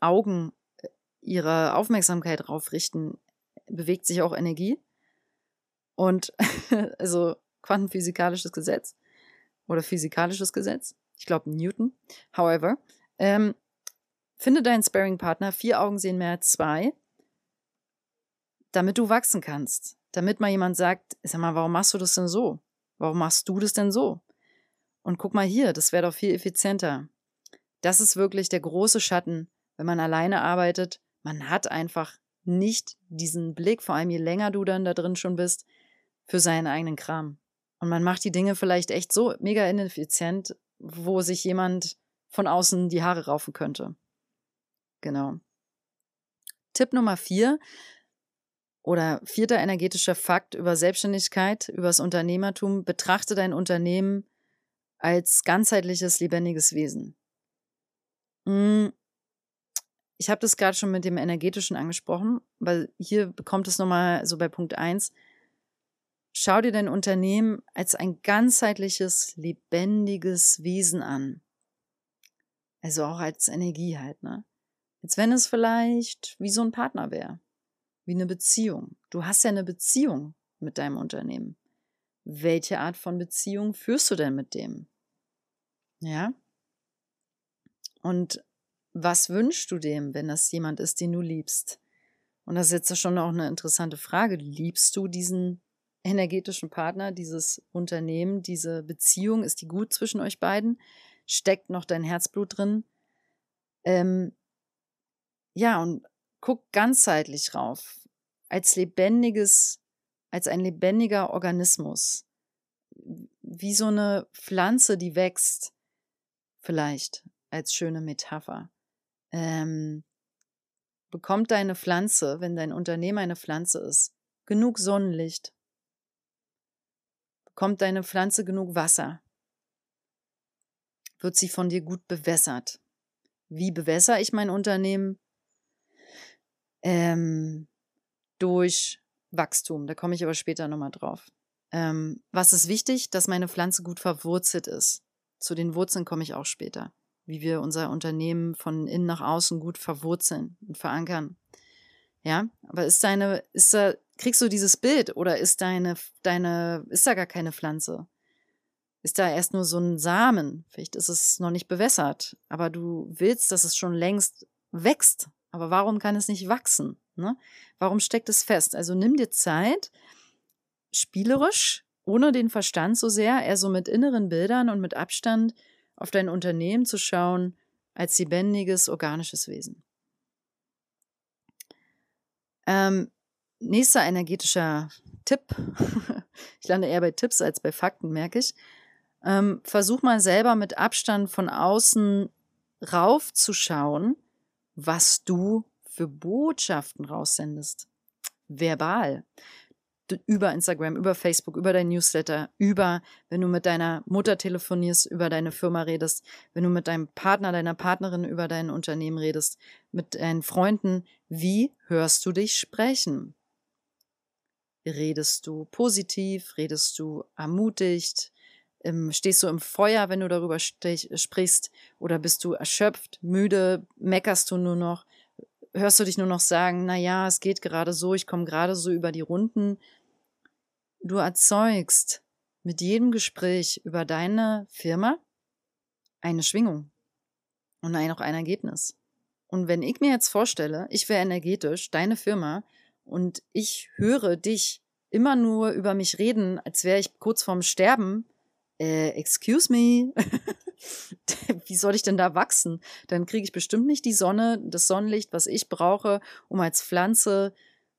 Augen 0.00 0.52
äh, 0.82 0.88
ihre 1.22 1.74
Aufmerksamkeit 1.74 2.46
drauf 2.46 2.72
richten, 2.72 3.18
bewegt 3.66 4.04
sich 4.04 4.20
auch 4.20 4.36
Energie. 4.36 4.78
Und 5.94 6.34
also 6.98 7.36
quantenphysikalisches 7.68 8.50
Gesetz 8.50 8.96
oder 9.66 9.82
physikalisches 9.82 10.54
Gesetz. 10.54 10.96
Ich 11.18 11.26
glaube 11.26 11.50
Newton. 11.50 11.92
However, 12.34 12.78
ähm, 13.18 13.54
finde 14.36 14.62
deinen 14.62 14.82
Sparing-Partner. 14.82 15.52
Vier 15.52 15.80
Augen 15.82 15.98
sehen 15.98 16.16
mehr 16.16 16.30
als 16.30 16.50
zwei, 16.50 16.94
damit 18.72 18.96
du 18.96 19.10
wachsen 19.10 19.42
kannst. 19.42 19.98
Damit 20.12 20.40
mal 20.40 20.48
jemand 20.48 20.76
sagt, 20.76 21.18
sag 21.22 21.40
mal, 21.40 21.54
warum 21.54 21.72
machst 21.72 21.92
du 21.92 21.98
das 21.98 22.14
denn 22.14 22.28
so? 22.28 22.58
Warum 22.96 23.18
machst 23.18 23.46
du 23.50 23.58
das 23.58 23.74
denn 23.74 23.92
so? 23.92 24.22
Und 25.02 25.18
guck 25.18 25.34
mal 25.34 25.46
hier, 25.46 25.74
das 25.74 25.92
wäre 25.92 26.06
doch 26.06 26.14
viel 26.14 26.34
effizienter. 26.34 27.08
Das 27.82 28.00
ist 28.00 28.16
wirklich 28.16 28.48
der 28.48 28.60
große 28.60 29.00
Schatten, 29.00 29.50
wenn 29.76 29.86
man 29.86 30.00
alleine 30.00 30.40
arbeitet. 30.40 31.02
Man 31.22 31.50
hat 31.50 31.70
einfach 31.70 32.16
nicht 32.44 32.96
diesen 33.10 33.54
Blick, 33.54 33.82
vor 33.82 33.94
allem 33.94 34.08
je 34.08 34.18
länger 34.18 34.50
du 34.50 34.64
dann 34.64 34.86
da 34.86 34.94
drin 34.94 35.16
schon 35.16 35.36
bist, 35.36 35.66
für 36.24 36.40
seinen 36.40 36.66
eigenen 36.66 36.96
Kram. 36.96 37.36
Und 37.80 37.88
man 37.88 38.02
macht 38.02 38.24
die 38.24 38.32
Dinge 38.32 38.56
vielleicht 38.56 38.90
echt 38.90 39.12
so 39.12 39.34
mega 39.40 39.68
ineffizient, 39.68 40.56
wo 40.78 41.20
sich 41.20 41.44
jemand 41.44 41.96
von 42.28 42.46
außen 42.46 42.88
die 42.88 43.02
Haare 43.02 43.26
raufen 43.26 43.52
könnte. 43.52 43.94
Genau. 45.00 45.38
Tipp 46.72 46.92
Nummer 46.92 47.16
vier 47.16 47.58
oder 48.82 49.20
vierter 49.24 49.58
energetischer 49.58 50.14
Fakt 50.14 50.54
über 50.54 50.76
Selbstständigkeit, 50.76 51.68
über 51.68 51.86
das 51.88 52.00
Unternehmertum. 52.00 52.84
Betrachte 52.84 53.34
dein 53.34 53.52
Unternehmen 53.52 54.24
als 54.98 55.44
ganzheitliches, 55.44 56.20
lebendiges 56.20 56.72
Wesen. 56.72 57.16
Hm, 58.46 58.92
ich 60.18 60.30
habe 60.30 60.40
das 60.40 60.56
gerade 60.56 60.76
schon 60.76 60.90
mit 60.90 61.04
dem 61.04 61.16
Energetischen 61.16 61.76
angesprochen, 61.76 62.40
weil 62.58 62.92
hier 62.98 63.28
bekommt 63.28 63.68
es 63.68 63.78
nochmal 63.78 64.26
so 64.26 64.36
bei 64.36 64.48
Punkt 64.48 64.76
eins 64.76 65.12
Schau 66.40 66.60
dir 66.60 66.70
dein 66.70 66.86
Unternehmen 66.86 67.64
als 67.74 67.96
ein 67.96 68.22
ganzheitliches, 68.22 69.34
lebendiges 69.34 70.62
Wesen 70.62 71.02
an. 71.02 71.40
Also 72.80 73.06
auch 73.06 73.18
als 73.18 73.48
Energie 73.48 73.98
halt, 73.98 74.22
ne? 74.22 74.44
Als 75.02 75.16
wenn 75.16 75.32
es 75.32 75.48
vielleicht 75.48 76.36
wie 76.38 76.50
so 76.50 76.62
ein 76.62 76.70
Partner 76.70 77.10
wäre. 77.10 77.40
Wie 78.04 78.12
eine 78.12 78.24
Beziehung. 78.24 78.96
Du 79.10 79.24
hast 79.24 79.42
ja 79.42 79.50
eine 79.50 79.64
Beziehung 79.64 80.36
mit 80.60 80.78
deinem 80.78 80.96
Unternehmen. 80.98 81.56
Welche 82.22 82.78
Art 82.78 82.96
von 82.96 83.18
Beziehung 83.18 83.74
führst 83.74 84.08
du 84.12 84.14
denn 84.14 84.36
mit 84.36 84.54
dem? 84.54 84.86
Ja? 85.98 86.32
Und 88.00 88.44
was 88.92 89.28
wünschst 89.28 89.72
du 89.72 89.80
dem, 89.80 90.14
wenn 90.14 90.28
das 90.28 90.52
jemand 90.52 90.78
ist, 90.78 91.00
den 91.00 91.10
du 91.10 91.20
liebst? 91.20 91.80
Und 92.44 92.54
das 92.54 92.68
ist 92.68 92.72
jetzt 92.74 92.96
schon 92.96 93.18
auch 93.18 93.30
eine 93.30 93.48
interessante 93.48 93.96
Frage. 93.96 94.36
Liebst 94.36 94.94
du 94.94 95.08
diesen 95.08 95.62
energetischen 96.08 96.70
Partner, 96.70 97.12
dieses 97.12 97.62
Unternehmen, 97.72 98.42
diese 98.42 98.82
Beziehung, 98.82 99.42
ist 99.42 99.60
die 99.62 99.68
gut 99.68 99.92
zwischen 99.92 100.20
euch 100.20 100.40
beiden? 100.40 100.80
Steckt 101.26 101.70
noch 101.70 101.84
dein 101.84 102.02
Herzblut 102.02 102.56
drin? 102.56 102.84
Ähm, 103.84 104.34
ja, 105.54 105.82
und 105.82 106.06
guck 106.40 106.70
ganzheitlich 106.72 107.54
rauf. 107.54 108.00
Als 108.48 108.76
lebendiges, 108.76 109.80
als 110.30 110.48
ein 110.48 110.60
lebendiger 110.60 111.30
Organismus. 111.30 112.24
Wie 113.42 113.74
so 113.74 113.86
eine 113.86 114.26
Pflanze, 114.32 114.96
die 114.96 115.14
wächst. 115.14 115.72
Vielleicht 116.60 117.24
als 117.50 117.72
schöne 117.72 118.00
Metapher. 118.00 118.70
Ähm, 119.32 120.04
bekommt 121.10 121.50
deine 121.50 121.74
Pflanze, 121.74 122.40
wenn 122.40 122.56
dein 122.56 122.72
Unternehmen 122.72 123.18
eine 123.18 123.36
Pflanze 123.36 123.80
ist, 123.80 124.14
genug 124.46 124.78
Sonnenlicht, 124.78 125.52
Kommt 127.58 127.80
deine 127.80 128.04
Pflanze 128.04 128.44
genug 128.44 128.76
Wasser? 128.76 129.20
Wird 131.18 131.34
sie 131.34 131.48
von 131.48 131.68
dir 131.68 131.80
gut 131.80 132.06
bewässert? 132.06 132.78
Wie 133.48 133.72
bewässere 133.72 134.20
ich 134.20 134.32
mein 134.32 134.48
Unternehmen? 134.48 135.18
Ähm, 136.82 137.66
durch 138.38 139.02
Wachstum. 139.32 139.88
Da 139.88 139.96
komme 139.96 140.14
ich 140.14 140.22
aber 140.22 140.34
später 140.34 140.68
nochmal 140.68 140.92
drauf. 140.92 141.32
Ähm, 141.72 142.22
was 142.30 142.52
ist 142.52 142.68
wichtig? 142.68 143.10
Dass 143.10 143.26
meine 143.26 143.48
Pflanze 143.48 143.82
gut 143.82 143.98
verwurzelt 143.98 144.68
ist. 144.68 145.02
Zu 145.40 145.56
den 145.56 145.74
Wurzeln 145.74 146.04
komme 146.04 146.22
ich 146.22 146.34
auch 146.34 146.46
später. 146.46 146.92
Wie 147.26 147.40
wir 147.40 147.60
unser 147.60 147.90
Unternehmen 147.90 148.54
von 148.54 148.86
innen 148.86 149.06
nach 149.06 149.20
außen 149.20 149.58
gut 149.58 149.78
verwurzeln 149.78 150.56
und 150.60 150.78
verankern. 150.78 151.36
Ja, 152.28 152.46
aber 152.68 152.84
ist 152.84 153.02
deine, 153.02 153.42
ist 153.54 153.72
da, 153.72 153.94
kriegst 154.18 154.42
du 154.42 154.48
dieses 154.48 154.76
Bild 154.76 155.16
oder 155.16 155.38
ist 155.38 155.62
deine, 155.62 155.94
deine, 156.22 156.84
ist 156.90 157.06
da 157.06 157.14
gar 157.14 157.24
keine 157.24 157.52
Pflanze? 157.52 158.06
ist 159.02 159.18
da 159.18 159.30
erst 159.30 159.54
nur 159.54 159.64
so 159.64 159.78
ein 159.78 159.98
Samen. 159.98 160.66
Vielleicht 160.68 160.94
ist 160.94 161.08
es 161.08 161.40
noch 161.40 161.50
nicht 161.50 161.68
bewässert, 161.68 162.36
aber 162.50 162.68
du 162.68 163.06
willst, 163.08 163.50
dass 163.50 163.64
es 163.64 163.74
schon 163.74 163.94
längst 163.94 164.46
wächst. 164.70 165.30
Aber 165.50 165.70
warum 165.70 165.98
kann 165.98 166.16
es 166.16 166.28
nicht 166.28 166.46
wachsen? 166.48 166.98
Ne? 167.16 167.34
Warum 167.78 168.00
steckt 168.00 168.28
es 168.28 168.42
fest? 168.42 168.76
Also 168.76 168.94
nimm 168.94 169.16
dir 169.16 169.30
Zeit, 169.30 169.90
spielerisch, 170.92 171.86
ohne 172.04 172.32
den 172.32 172.50
Verstand 172.50 172.98
so 172.98 173.08
sehr, 173.08 173.40
eher 173.42 173.56
so 173.56 173.70
mit 173.70 173.88
inneren 173.88 174.28
Bildern 174.28 174.68
und 174.68 174.80
mit 174.80 174.94
Abstand 174.94 175.54
auf 175.96 176.10
dein 176.10 176.28
Unternehmen 176.28 176.84
zu 176.84 176.98
schauen 176.98 177.56
als 177.94 178.18
lebendiges, 178.18 178.90
organisches 178.90 179.48
Wesen. 179.48 179.82
Ähm, 182.70 183.10
nächster 183.60 184.02
energetischer 184.02 184.90
Tipp. 185.24 185.40
ich 186.60 186.68
lande 186.68 186.86
eher 186.86 187.00
bei 187.00 187.12
Tipps 187.12 187.40
als 187.40 187.60
bei 187.60 187.72
Fakten, 187.72 188.10
merke 188.10 188.38
ich. 188.38 188.54
Ähm, 189.24 189.62
versuch 189.64 190.02
mal 190.02 190.20
selber 190.20 190.54
mit 190.54 190.76
Abstand 190.76 191.30
von 191.30 191.48
außen 191.48 192.28
raufzuschauen, 192.92 194.16
was 194.74 195.24
du 195.24 195.64
für 195.88 196.06
Botschaften 196.06 197.06
raussendest. 197.06 197.88
Verbal. 198.48 199.24
Über 200.26 200.52
Instagram, 200.52 200.96
über 200.96 201.14
Facebook, 201.14 201.56
über 201.56 201.72
dein 201.72 201.88
Newsletter, 201.88 202.50
über, 202.58 203.02
wenn 203.28 203.40
du 203.40 203.48
mit 203.48 203.66
deiner 203.66 204.02
Mutter 204.06 204.38
telefonierst, 204.38 205.06
über 205.06 205.28
deine 205.28 205.52
Firma 205.52 205.82
redest, 205.82 206.24
wenn 206.54 206.64
du 206.64 206.70
mit 206.70 206.88
deinem 206.88 207.08
Partner, 207.08 207.52
deiner 207.52 207.74
Partnerin 207.74 208.24
über 208.24 208.48
dein 208.48 208.70
Unternehmen 208.70 209.18
redest, 209.18 209.58
mit 209.92 210.14
deinen 210.14 210.42
Freunden. 210.42 211.04
Wie 211.28 211.74
hörst 211.86 212.24
du 212.26 212.32
dich 212.32 212.56
sprechen? 212.56 213.34
Redest 214.86 215.46
du 215.46 215.66
positiv? 215.66 216.56
Redest 216.56 216.98
du 216.98 217.24
ermutigt? 217.36 218.32
Ähm, 218.84 219.12
stehst 219.12 219.42
du 219.42 219.48
im 219.48 219.58
Feuer, 219.58 220.08
wenn 220.08 220.20
du 220.20 220.28
darüber 220.28 220.58
sprichst? 220.58 221.70
Oder 221.98 222.18
bist 222.18 222.44
du 222.44 222.52
erschöpft, 222.52 223.18
müde? 223.22 223.86
Meckerst 223.96 224.50
du 224.50 224.56
nur 224.56 224.76
noch? 224.76 225.04
Hörst 225.74 226.00
du 226.00 226.04
dich 226.04 226.16
nur 226.16 226.26
noch 226.26 226.40
sagen, 226.40 226.86
na 226.86 226.96
ja, 226.96 227.26
es 227.26 227.40
geht 227.40 227.60
gerade 227.60 227.92
so, 227.92 228.14
ich 228.14 228.26
komme 228.26 228.44
gerade 228.44 228.74
so 228.74 228.90
über 228.90 229.12
die 229.12 229.20
Runden? 229.20 229.78
Du 231.00 231.16
erzeugst 231.16 232.22
mit 232.62 232.80
jedem 232.80 233.12
Gespräch 233.12 233.80
über 233.84 234.04
deine 234.04 234.66
Firma 234.70 235.18
eine 236.20 236.42
Schwingung 236.42 236.90
und 237.80 237.94
auch 237.94 238.20
ein 238.20 238.34
Ergebnis. 238.34 238.96
Und 239.46 239.68
wenn 239.68 239.82
ich 239.82 240.00
mir 240.00 240.10
jetzt 240.10 240.28
vorstelle, 240.28 240.86
ich 240.90 241.08
wäre 241.08 241.22
energetisch, 241.22 241.90
deine 241.90 242.16
Firma, 242.16 242.64
und 243.04 243.42
ich 243.52 243.88
höre 243.96 244.36
dich 244.36 244.82
immer 245.10 245.34
nur 245.34 245.70
über 245.70 245.94
mich 245.94 246.18
reden, 246.18 246.58
als 246.60 246.84
wäre 246.84 246.98
ich 246.98 247.18
kurz 247.18 247.42
vorm 247.42 247.62
Sterben, 247.62 248.26
äh, 248.78 249.10
excuse 249.10 249.72
me, 249.72 250.12
wie 251.66 251.76
soll 251.76 251.94
ich 251.94 252.02
denn 252.02 252.18
da 252.18 252.34
wachsen? 252.34 252.80
Dann 253.06 253.24
kriege 253.24 253.44
ich 253.44 253.52
bestimmt 253.52 253.86
nicht 253.86 254.04
die 254.04 254.12
Sonne, 254.12 254.60
das 254.62 254.86
Sonnenlicht, 254.86 255.32
was 255.32 255.46
ich 255.46 255.70
brauche, 255.70 256.20
um 256.48 256.60
als 256.60 256.82
Pflanze 256.82 257.54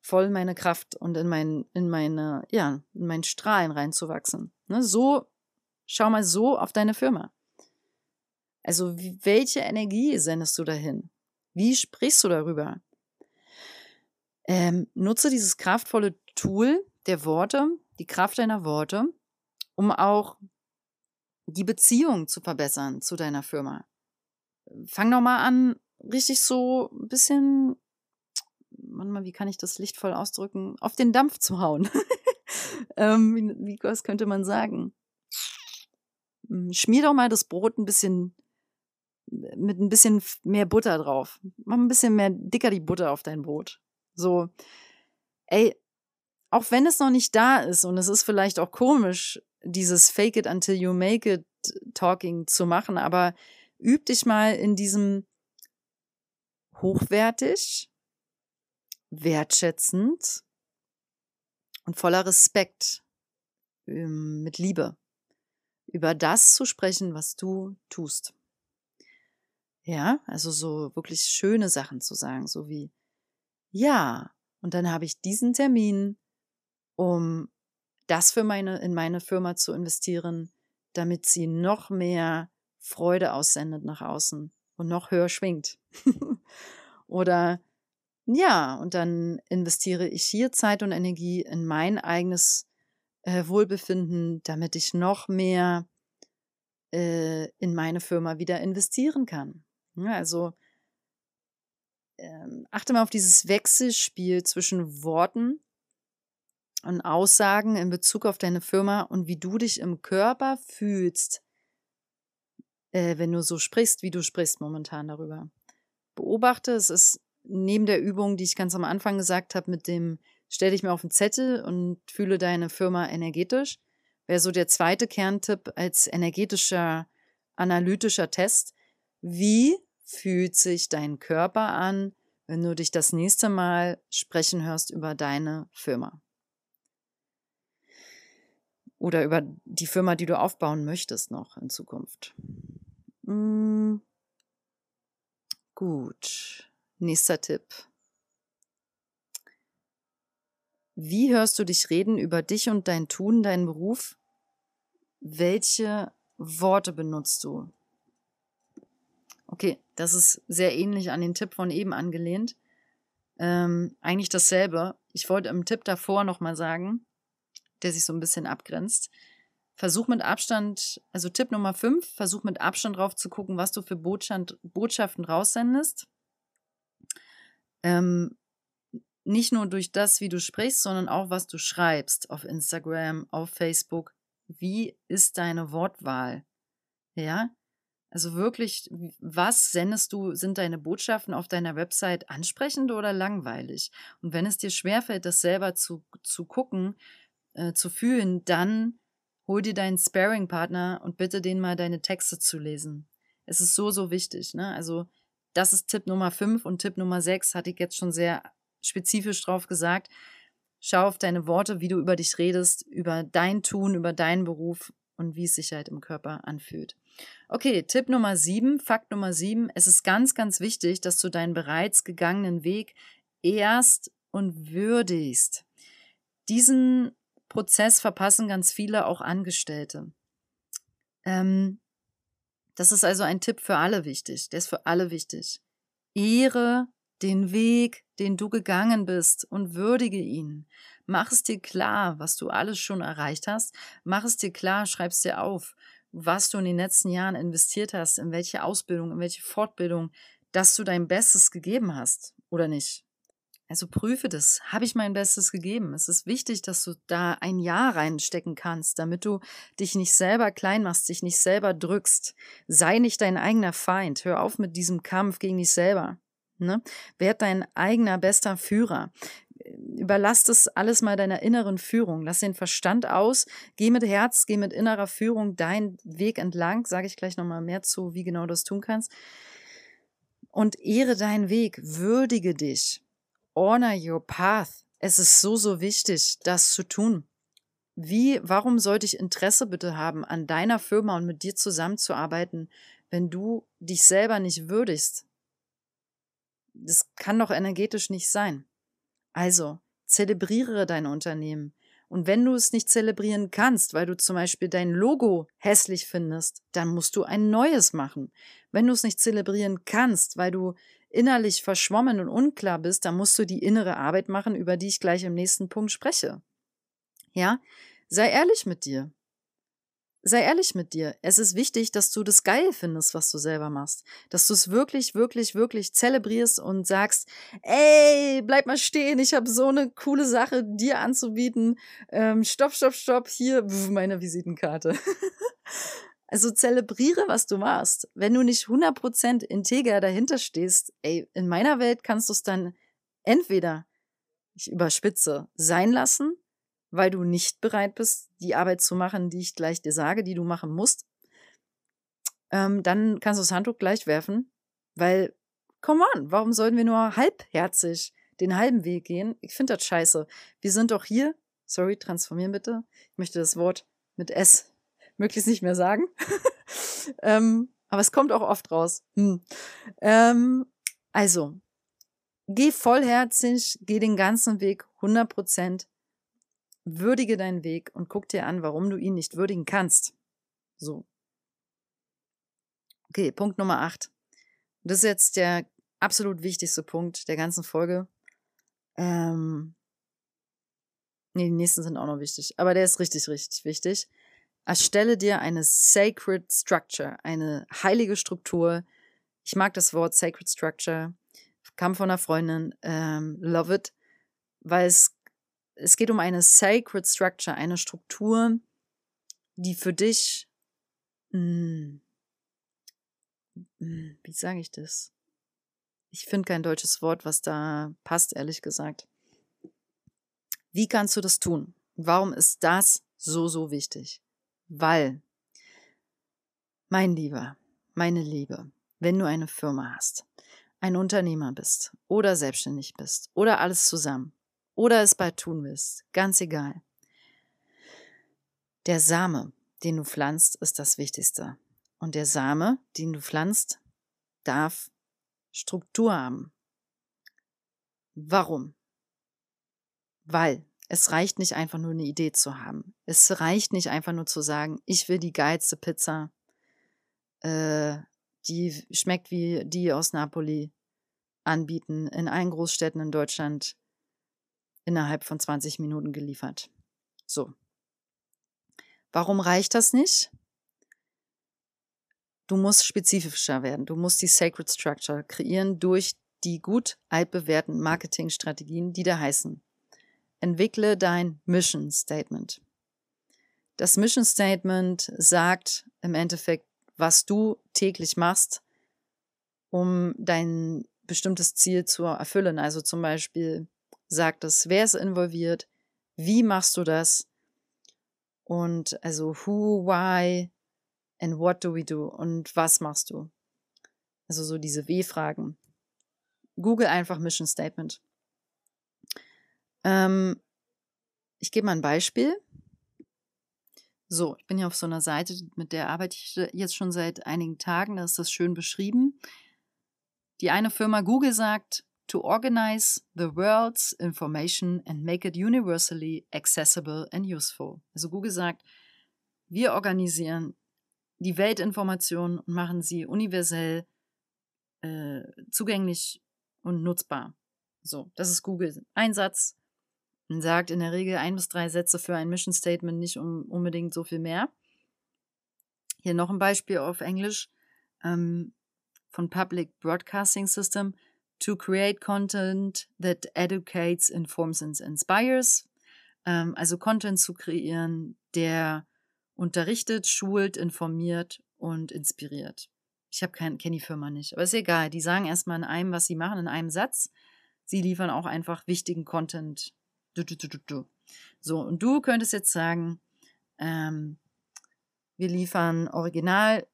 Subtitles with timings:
[0.09, 4.51] voll meine Kraft und in mein, in meine, ja, in meinen Strahlen reinzuwachsen.
[4.67, 4.81] Ne?
[4.81, 5.27] So,
[5.85, 7.31] schau mal so auf deine Firma.
[8.63, 11.11] Also, welche Energie sendest du dahin?
[11.53, 12.81] Wie sprichst du darüber?
[14.47, 17.67] Ähm, nutze dieses kraftvolle Tool der Worte,
[17.99, 19.05] die Kraft deiner Worte,
[19.75, 20.37] um auch
[21.45, 23.85] die Beziehung zu verbessern zu deiner Firma.
[24.87, 27.75] Fang doch mal an, richtig so ein bisschen,
[28.89, 31.89] manchmal, wie kann ich das lichtvoll ausdrücken, auf den Dampf zu hauen.
[32.97, 34.93] ähm, wie, wie, was könnte man sagen?
[36.47, 38.35] Hm, schmier doch mal das Brot ein bisschen
[39.31, 41.39] mit ein bisschen mehr Butter drauf.
[41.63, 43.79] Mach ein bisschen mehr dicker die Butter auf dein Brot.
[44.15, 44.49] So,
[45.47, 45.75] ey,
[46.49, 50.35] auch wenn es noch nicht da ist und es ist vielleicht auch komisch, dieses Fake
[50.35, 51.45] it until you make it
[51.93, 53.33] Talking zu machen, aber
[53.79, 55.27] üb dich mal in diesem
[56.81, 57.88] hochwertig,
[59.09, 60.43] wertschätzend
[61.85, 63.03] und voller Respekt,
[63.87, 64.95] ähm, mit Liebe,
[65.87, 68.33] über das zu sprechen, was du tust.
[69.83, 72.91] Ja, also so wirklich schöne Sachen zu sagen, so wie,
[73.71, 76.17] ja, und dann habe ich diesen Termin,
[76.95, 77.49] um
[78.07, 80.51] das für meine, in meine Firma zu investieren,
[80.93, 85.79] damit sie noch mehr Freude aussendet nach außen und noch höher schwingt.
[87.07, 87.61] Oder
[88.31, 92.67] ja, und dann investiere ich hier Zeit und Energie in mein eigenes
[93.23, 95.87] äh, Wohlbefinden, damit ich noch mehr
[96.93, 99.63] äh, in meine Firma wieder investieren kann.
[99.95, 100.53] Ja, also
[102.19, 105.59] ähm, achte mal auf dieses Wechselspiel zwischen Worten
[106.83, 111.41] und Aussagen in Bezug auf deine Firma und wie du dich im Körper fühlst,
[112.91, 115.49] äh, wenn du so sprichst, wie du sprichst momentan darüber.
[116.13, 120.19] Beobachte, es ist neben der Übung, die ich ganz am Anfang gesagt habe, mit dem
[120.47, 123.79] stell dich mir auf den Zettel und fühle deine Firma energetisch,
[124.27, 127.07] wäre so der zweite Kerntipp als energetischer,
[127.55, 128.73] analytischer Test.
[129.21, 132.13] Wie fühlt sich dein Körper an,
[132.47, 136.21] wenn du dich das nächste Mal sprechen hörst über deine Firma?
[138.97, 142.35] Oder über die Firma, die du aufbauen möchtest noch in Zukunft.
[143.25, 144.01] Hm.
[145.73, 146.68] Gut.
[147.01, 147.63] Nächster Tipp.
[150.95, 154.17] Wie hörst du dich reden über dich und dein Tun, deinen Beruf?
[155.21, 157.71] Welche Worte benutzt du?
[159.47, 162.57] Okay, das ist sehr ähnlich an den Tipp von eben angelehnt.
[163.37, 164.95] Ähm, eigentlich dasselbe.
[165.13, 167.05] Ich wollte im Tipp davor nochmal sagen,
[167.81, 169.09] der sich so ein bisschen abgrenzt.
[169.75, 173.81] Versuch mit Abstand, also Tipp Nummer 5, versuch mit Abstand drauf zu gucken, was du
[173.81, 176.09] für Botschaft, Botschaften raussendest.
[177.83, 178.37] Ähm,
[179.25, 183.51] nicht nur durch das, wie du sprichst, sondern auch, was du schreibst auf Instagram, auf
[183.51, 184.13] Facebook.
[184.47, 186.43] Wie ist deine Wortwahl?
[187.15, 187.49] Ja,
[188.11, 188.89] also wirklich,
[189.19, 193.91] was sendest du, sind deine Botschaften auf deiner Website ansprechend oder langweilig?
[194.21, 196.95] Und wenn es dir schwerfällt, das selber zu, zu gucken,
[197.53, 198.99] äh, zu fühlen, dann
[199.47, 203.07] hol dir deinen Sparing-Partner und bitte den mal deine Texte zu lesen.
[203.45, 204.55] Es ist so, so wichtig.
[204.55, 204.73] Ne?
[204.73, 205.07] Also,
[205.59, 208.41] das ist Tipp Nummer 5 und Tipp Nummer 6 hatte ich jetzt schon sehr
[208.81, 210.07] spezifisch drauf gesagt.
[210.79, 214.93] Schau auf deine Worte, wie du über dich redest, über dein Tun, über deinen Beruf
[215.17, 216.95] und wie es sich halt im Körper anfühlt.
[217.49, 219.69] Okay, Tipp Nummer 7, Fakt Nummer 7.
[219.75, 222.95] Es ist ganz, ganz wichtig, dass du deinen bereits gegangenen Weg
[223.41, 225.65] erst und würdigst.
[226.47, 227.11] Diesen
[227.49, 230.09] Prozess verpassen ganz viele auch Angestellte.
[231.25, 231.81] Ähm,
[232.79, 234.47] das ist also ein Tipp für alle wichtig.
[234.47, 235.59] Der ist für alle wichtig.
[236.15, 236.87] Ehre
[237.21, 240.65] den Weg, den du gegangen bist und würdige ihn.
[241.05, 243.75] Mach es dir klar, was du alles schon erreicht hast.
[244.05, 245.75] Mach es dir klar, schreib es dir auf,
[246.13, 250.11] was du in den letzten Jahren investiert hast, in welche Ausbildung, in welche Fortbildung,
[250.53, 253.03] dass du dein Bestes gegeben hast oder nicht.
[253.69, 254.59] Also prüfe das.
[254.63, 255.93] Habe ich mein Bestes gegeben?
[255.93, 259.41] Es ist wichtig, dass du da ein Ja reinstecken kannst, damit du
[259.79, 262.33] dich nicht selber klein machst, dich nicht selber drückst.
[262.67, 264.25] Sei nicht dein eigener Feind.
[264.25, 266.17] Hör auf mit diesem Kampf gegen dich selber.
[266.57, 266.81] Ne?
[267.19, 269.13] Werd dein eigener bester Führer.
[269.97, 272.23] Überlass das alles mal deiner inneren Führung.
[272.23, 273.45] Lass den Verstand aus.
[273.75, 276.87] Geh mit Herz, geh mit innerer Führung deinen Weg entlang.
[276.87, 279.11] Sage ich gleich nochmal mehr zu, wie genau du das tun kannst.
[280.49, 281.79] Und ehre deinen Weg.
[281.83, 283.03] Würdige dich
[283.59, 284.85] honor your path.
[284.99, 287.27] Es ist so, so wichtig, das zu tun.
[287.95, 292.69] Wie, warum sollte ich Interesse bitte haben, an deiner Firma und mit dir zusammenzuarbeiten,
[293.09, 295.25] wenn du dich selber nicht würdigst?
[296.73, 298.65] Das kann doch energetisch nicht sein.
[299.33, 301.73] Also, zelebriere dein Unternehmen.
[302.07, 306.63] Und wenn du es nicht zelebrieren kannst, weil du zum Beispiel dein Logo hässlich findest,
[306.71, 308.31] dann musst du ein neues machen.
[308.71, 310.73] Wenn du es nicht zelebrieren kannst, weil du
[311.09, 314.99] innerlich verschwommen und unklar bist, dann musst du die innere Arbeit machen, über die ich
[314.99, 316.41] gleich im nächsten Punkt spreche.
[317.33, 317.59] Ja?
[318.07, 319.11] Sei ehrlich mit dir.
[320.21, 321.15] Sei ehrlich mit dir.
[321.21, 324.03] Es ist wichtig, dass du das geil findest, was du selber machst.
[324.29, 327.29] Dass du es wirklich, wirklich, wirklich zelebrierst und sagst,
[327.61, 331.79] ey, bleib mal stehen, ich habe so eine coole Sache dir anzubieten.
[332.09, 334.93] Ähm, stopp, stopp, stopp, hier meine Visitenkarte.
[336.31, 338.07] Also zelebriere, was du machst.
[338.13, 342.75] Wenn du nicht 100% integer dahinter stehst, ey, in meiner Welt kannst du es dann
[343.23, 343.87] entweder,
[344.53, 346.37] ich überspitze, sein lassen,
[346.91, 350.35] weil du nicht bereit bist, die Arbeit zu machen, die ich gleich dir sage, die
[350.35, 351.07] du machen musst.
[352.51, 354.51] Ähm, dann kannst du das Handtuch gleich werfen,
[354.93, 355.35] weil,
[355.81, 359.35] come on, warum sollten wir nur halbherzig den halben Weg gehen?
[359.41, 360.27] Ich finde das scheiße.
[360.61, 361.33] Wir sind doch hier,
[361.65, 362.83] sorry, transformieren bitte.
[363.11, 364.71] Ich möchte das Wort mit S
[365.19, 366.05] möglichst nicht mehr sagen.
[367.21, 369.03] ähm, aber es kommt auch oft raus.
[369.15, 369.41] Hm.
[370.01, 370.65] Ähm,
[371.11, 371.59] also,
[372.47, 375.87] geh vollherzig, geh den ganzen Weg 100 Prozent,
[376.85, 380.13] würdige deinen Weg und guck dir an, warum du ihn nicht würdigen kannst.
[380.77, 381.05] So.
[383.09, 384.11] Okay, Punkt Nummer 8.
[384.83, 385.65] Das ist jetzt der
[385.99, 388.07] absolut wichtigste Punkt der ganzen Folge.
[388.97, 389.75] Ähm,
[391.33, 394.07] nee, die nächsten sind auch noch wichtig, aber der ist richtig, richtig wichtig.
[394.65, 398.83] Erstelle dir eine Sacred Structure, eine heilige Struktur.
[399.43, 401.13] Ich mag das Wort Sacred Structure.
[401.75, 402.75] Kam von einer Freundin.
[402.81, 403.93] Ähm, love it.
[404.59, 405.15] Weil es,
[405.75, 408.59] es geht um eine Sacred Structure, eine Struktur,
[409.55, 410.47] die für dich.
[411.31, 412.01] Mh, hm,
[413.55, 415.11] mh, hm, wie sage ich das?
[416.11, 419.07] Ich finde kein deutsches Wort, was da passt, ehrlich gesagt.
[420.71, 421.73] Wie kannst du das tun?
[421.95, 424.21] Warum ist das so, so wichtig?
[424.71, 425.23] Weil,
[426.89, 427.57] mein Lieber,
[427.95, 430.27] meine Liebe, wenn du eine Firma hast,
[430.79, 434.31] ein Unternehmer bist oder selbstständig bist oder alles zusammen
[434.75, 436.83] oder es bald tun willst, ganz egal.
[438.85, 439.53] Der Same,
[439.83, 441.57] den du pflanzt, ist das Wichtigste.
[441.97, 443.81] Und der Same, den du pflanzt,
[444.43, 444.91] darf
[445.51, 446.53] Struktur haben.
[448.13, 448.75] Warum?
[450.25, 452.95] Weil es reicht nicht einfach nur eine Idee zu haben.
[453.05, 456.31] Es reicht nicht einfach nur zu sagen, ich will die geilste Pizza,
[457.41, 457.97] äh,
[458.47, 460.73] die schmeckt wie die aus Napoli
[461.43, 463.77] anbieten, in allen Großstädten in Deutschland
[464.83, 466.71] innerhalb von 20 Minuten geliefert.
[467.27, 467.53] So.
[469.11, 470.31] Warum reicht das nicht?
[472.47, 473.85] Du musst spezifischer werden.
[473.85, 479.61] Du musst die Sacred Structure kreieren durch die gut altbewährten Marketingstrategien, die da heißen
[480.41, 482.61] entwickle dein Mission Statement.
[483.77, 486.65] Das Mission Statement sagt im Endeffekt,
[486.97, 488.61] was du täglich machst,
[489.69, 492.59] um dein bestimmtes Ziel zu erfüllen.
[492.59, 493.67] Also zum Beispiel
[494.07, 495.67] sagt es, wer ist involviert,
[496.15, 497.29] wie machst du das
[498.49, 500.49] Und also who, why
[501.19, 502.07] and what do we do?
[502.07, 503.29] Und was machst du?
[504.27, 505.55] Also so diese W-Fragen.
[506.59, 508.01] Google einfach Mission Statement.
[509.83, 510.39] Ähm,
[511.39, 512.35] ich gebe mal ein Beispiel.
[514.07, 517.27] So, ich bin ja auf so einer Seite, mit der arbeite ich jetzt schon seit
[517.27, 517.97] einigen Tagen.
[517.97, 519.19] Da ist das schön beschrieben.
[520.41, 527.07] Die eine Firma Google sagt, to organize the world's information and make it universally accessible
[527.11, 527.81] and useful.
[527.93, 528.63] Also Google sagt,
[529.47, 530.55] wir organisieren
[531.19, 533.85] die Weltinformationen und machen sie universell
[534.81, 536.21] äh, zugänglich
[536.63, 537.35] und nutzbar.
[537.83, 539.55] So, das ist Google Einsatz.
[540.29, 543.43] Man sagt in der Regel ein bis drei Sätze für ein Mission Statement, nicht um,
[543.49, 544.49] unbedingt so viel mehr.
[546.01, 547.49] Hier noch ein Beispiel auf Englisch
[548.03, 548.53] ähm,
[549.09, 550.93] von Public Broadcasting System
[551.39, 555.67] to create content that educates, informs and inspires.
[556.25, 558.85] Ähm, also Content zu kreieren, der
[559.35, 562.69] unterrichtet, schult, informiert und inspiriert.
[563.11, 564.91] Ich habe kenne die Firma nicht, aber ist egal.
[564.91, 567.09] Die sagen erstmal in einem, was sie machen, in einem Satz.
[567.65, 569.73] Sie liefern auch einfach wichtigen Content.
[570.23, 570.85] Du, du, du,
[571.41, 572.99] so, und du könntest jetzt sagen,
[573.57, 574.17] ähm,
[575.17, 576.67] wir liefern original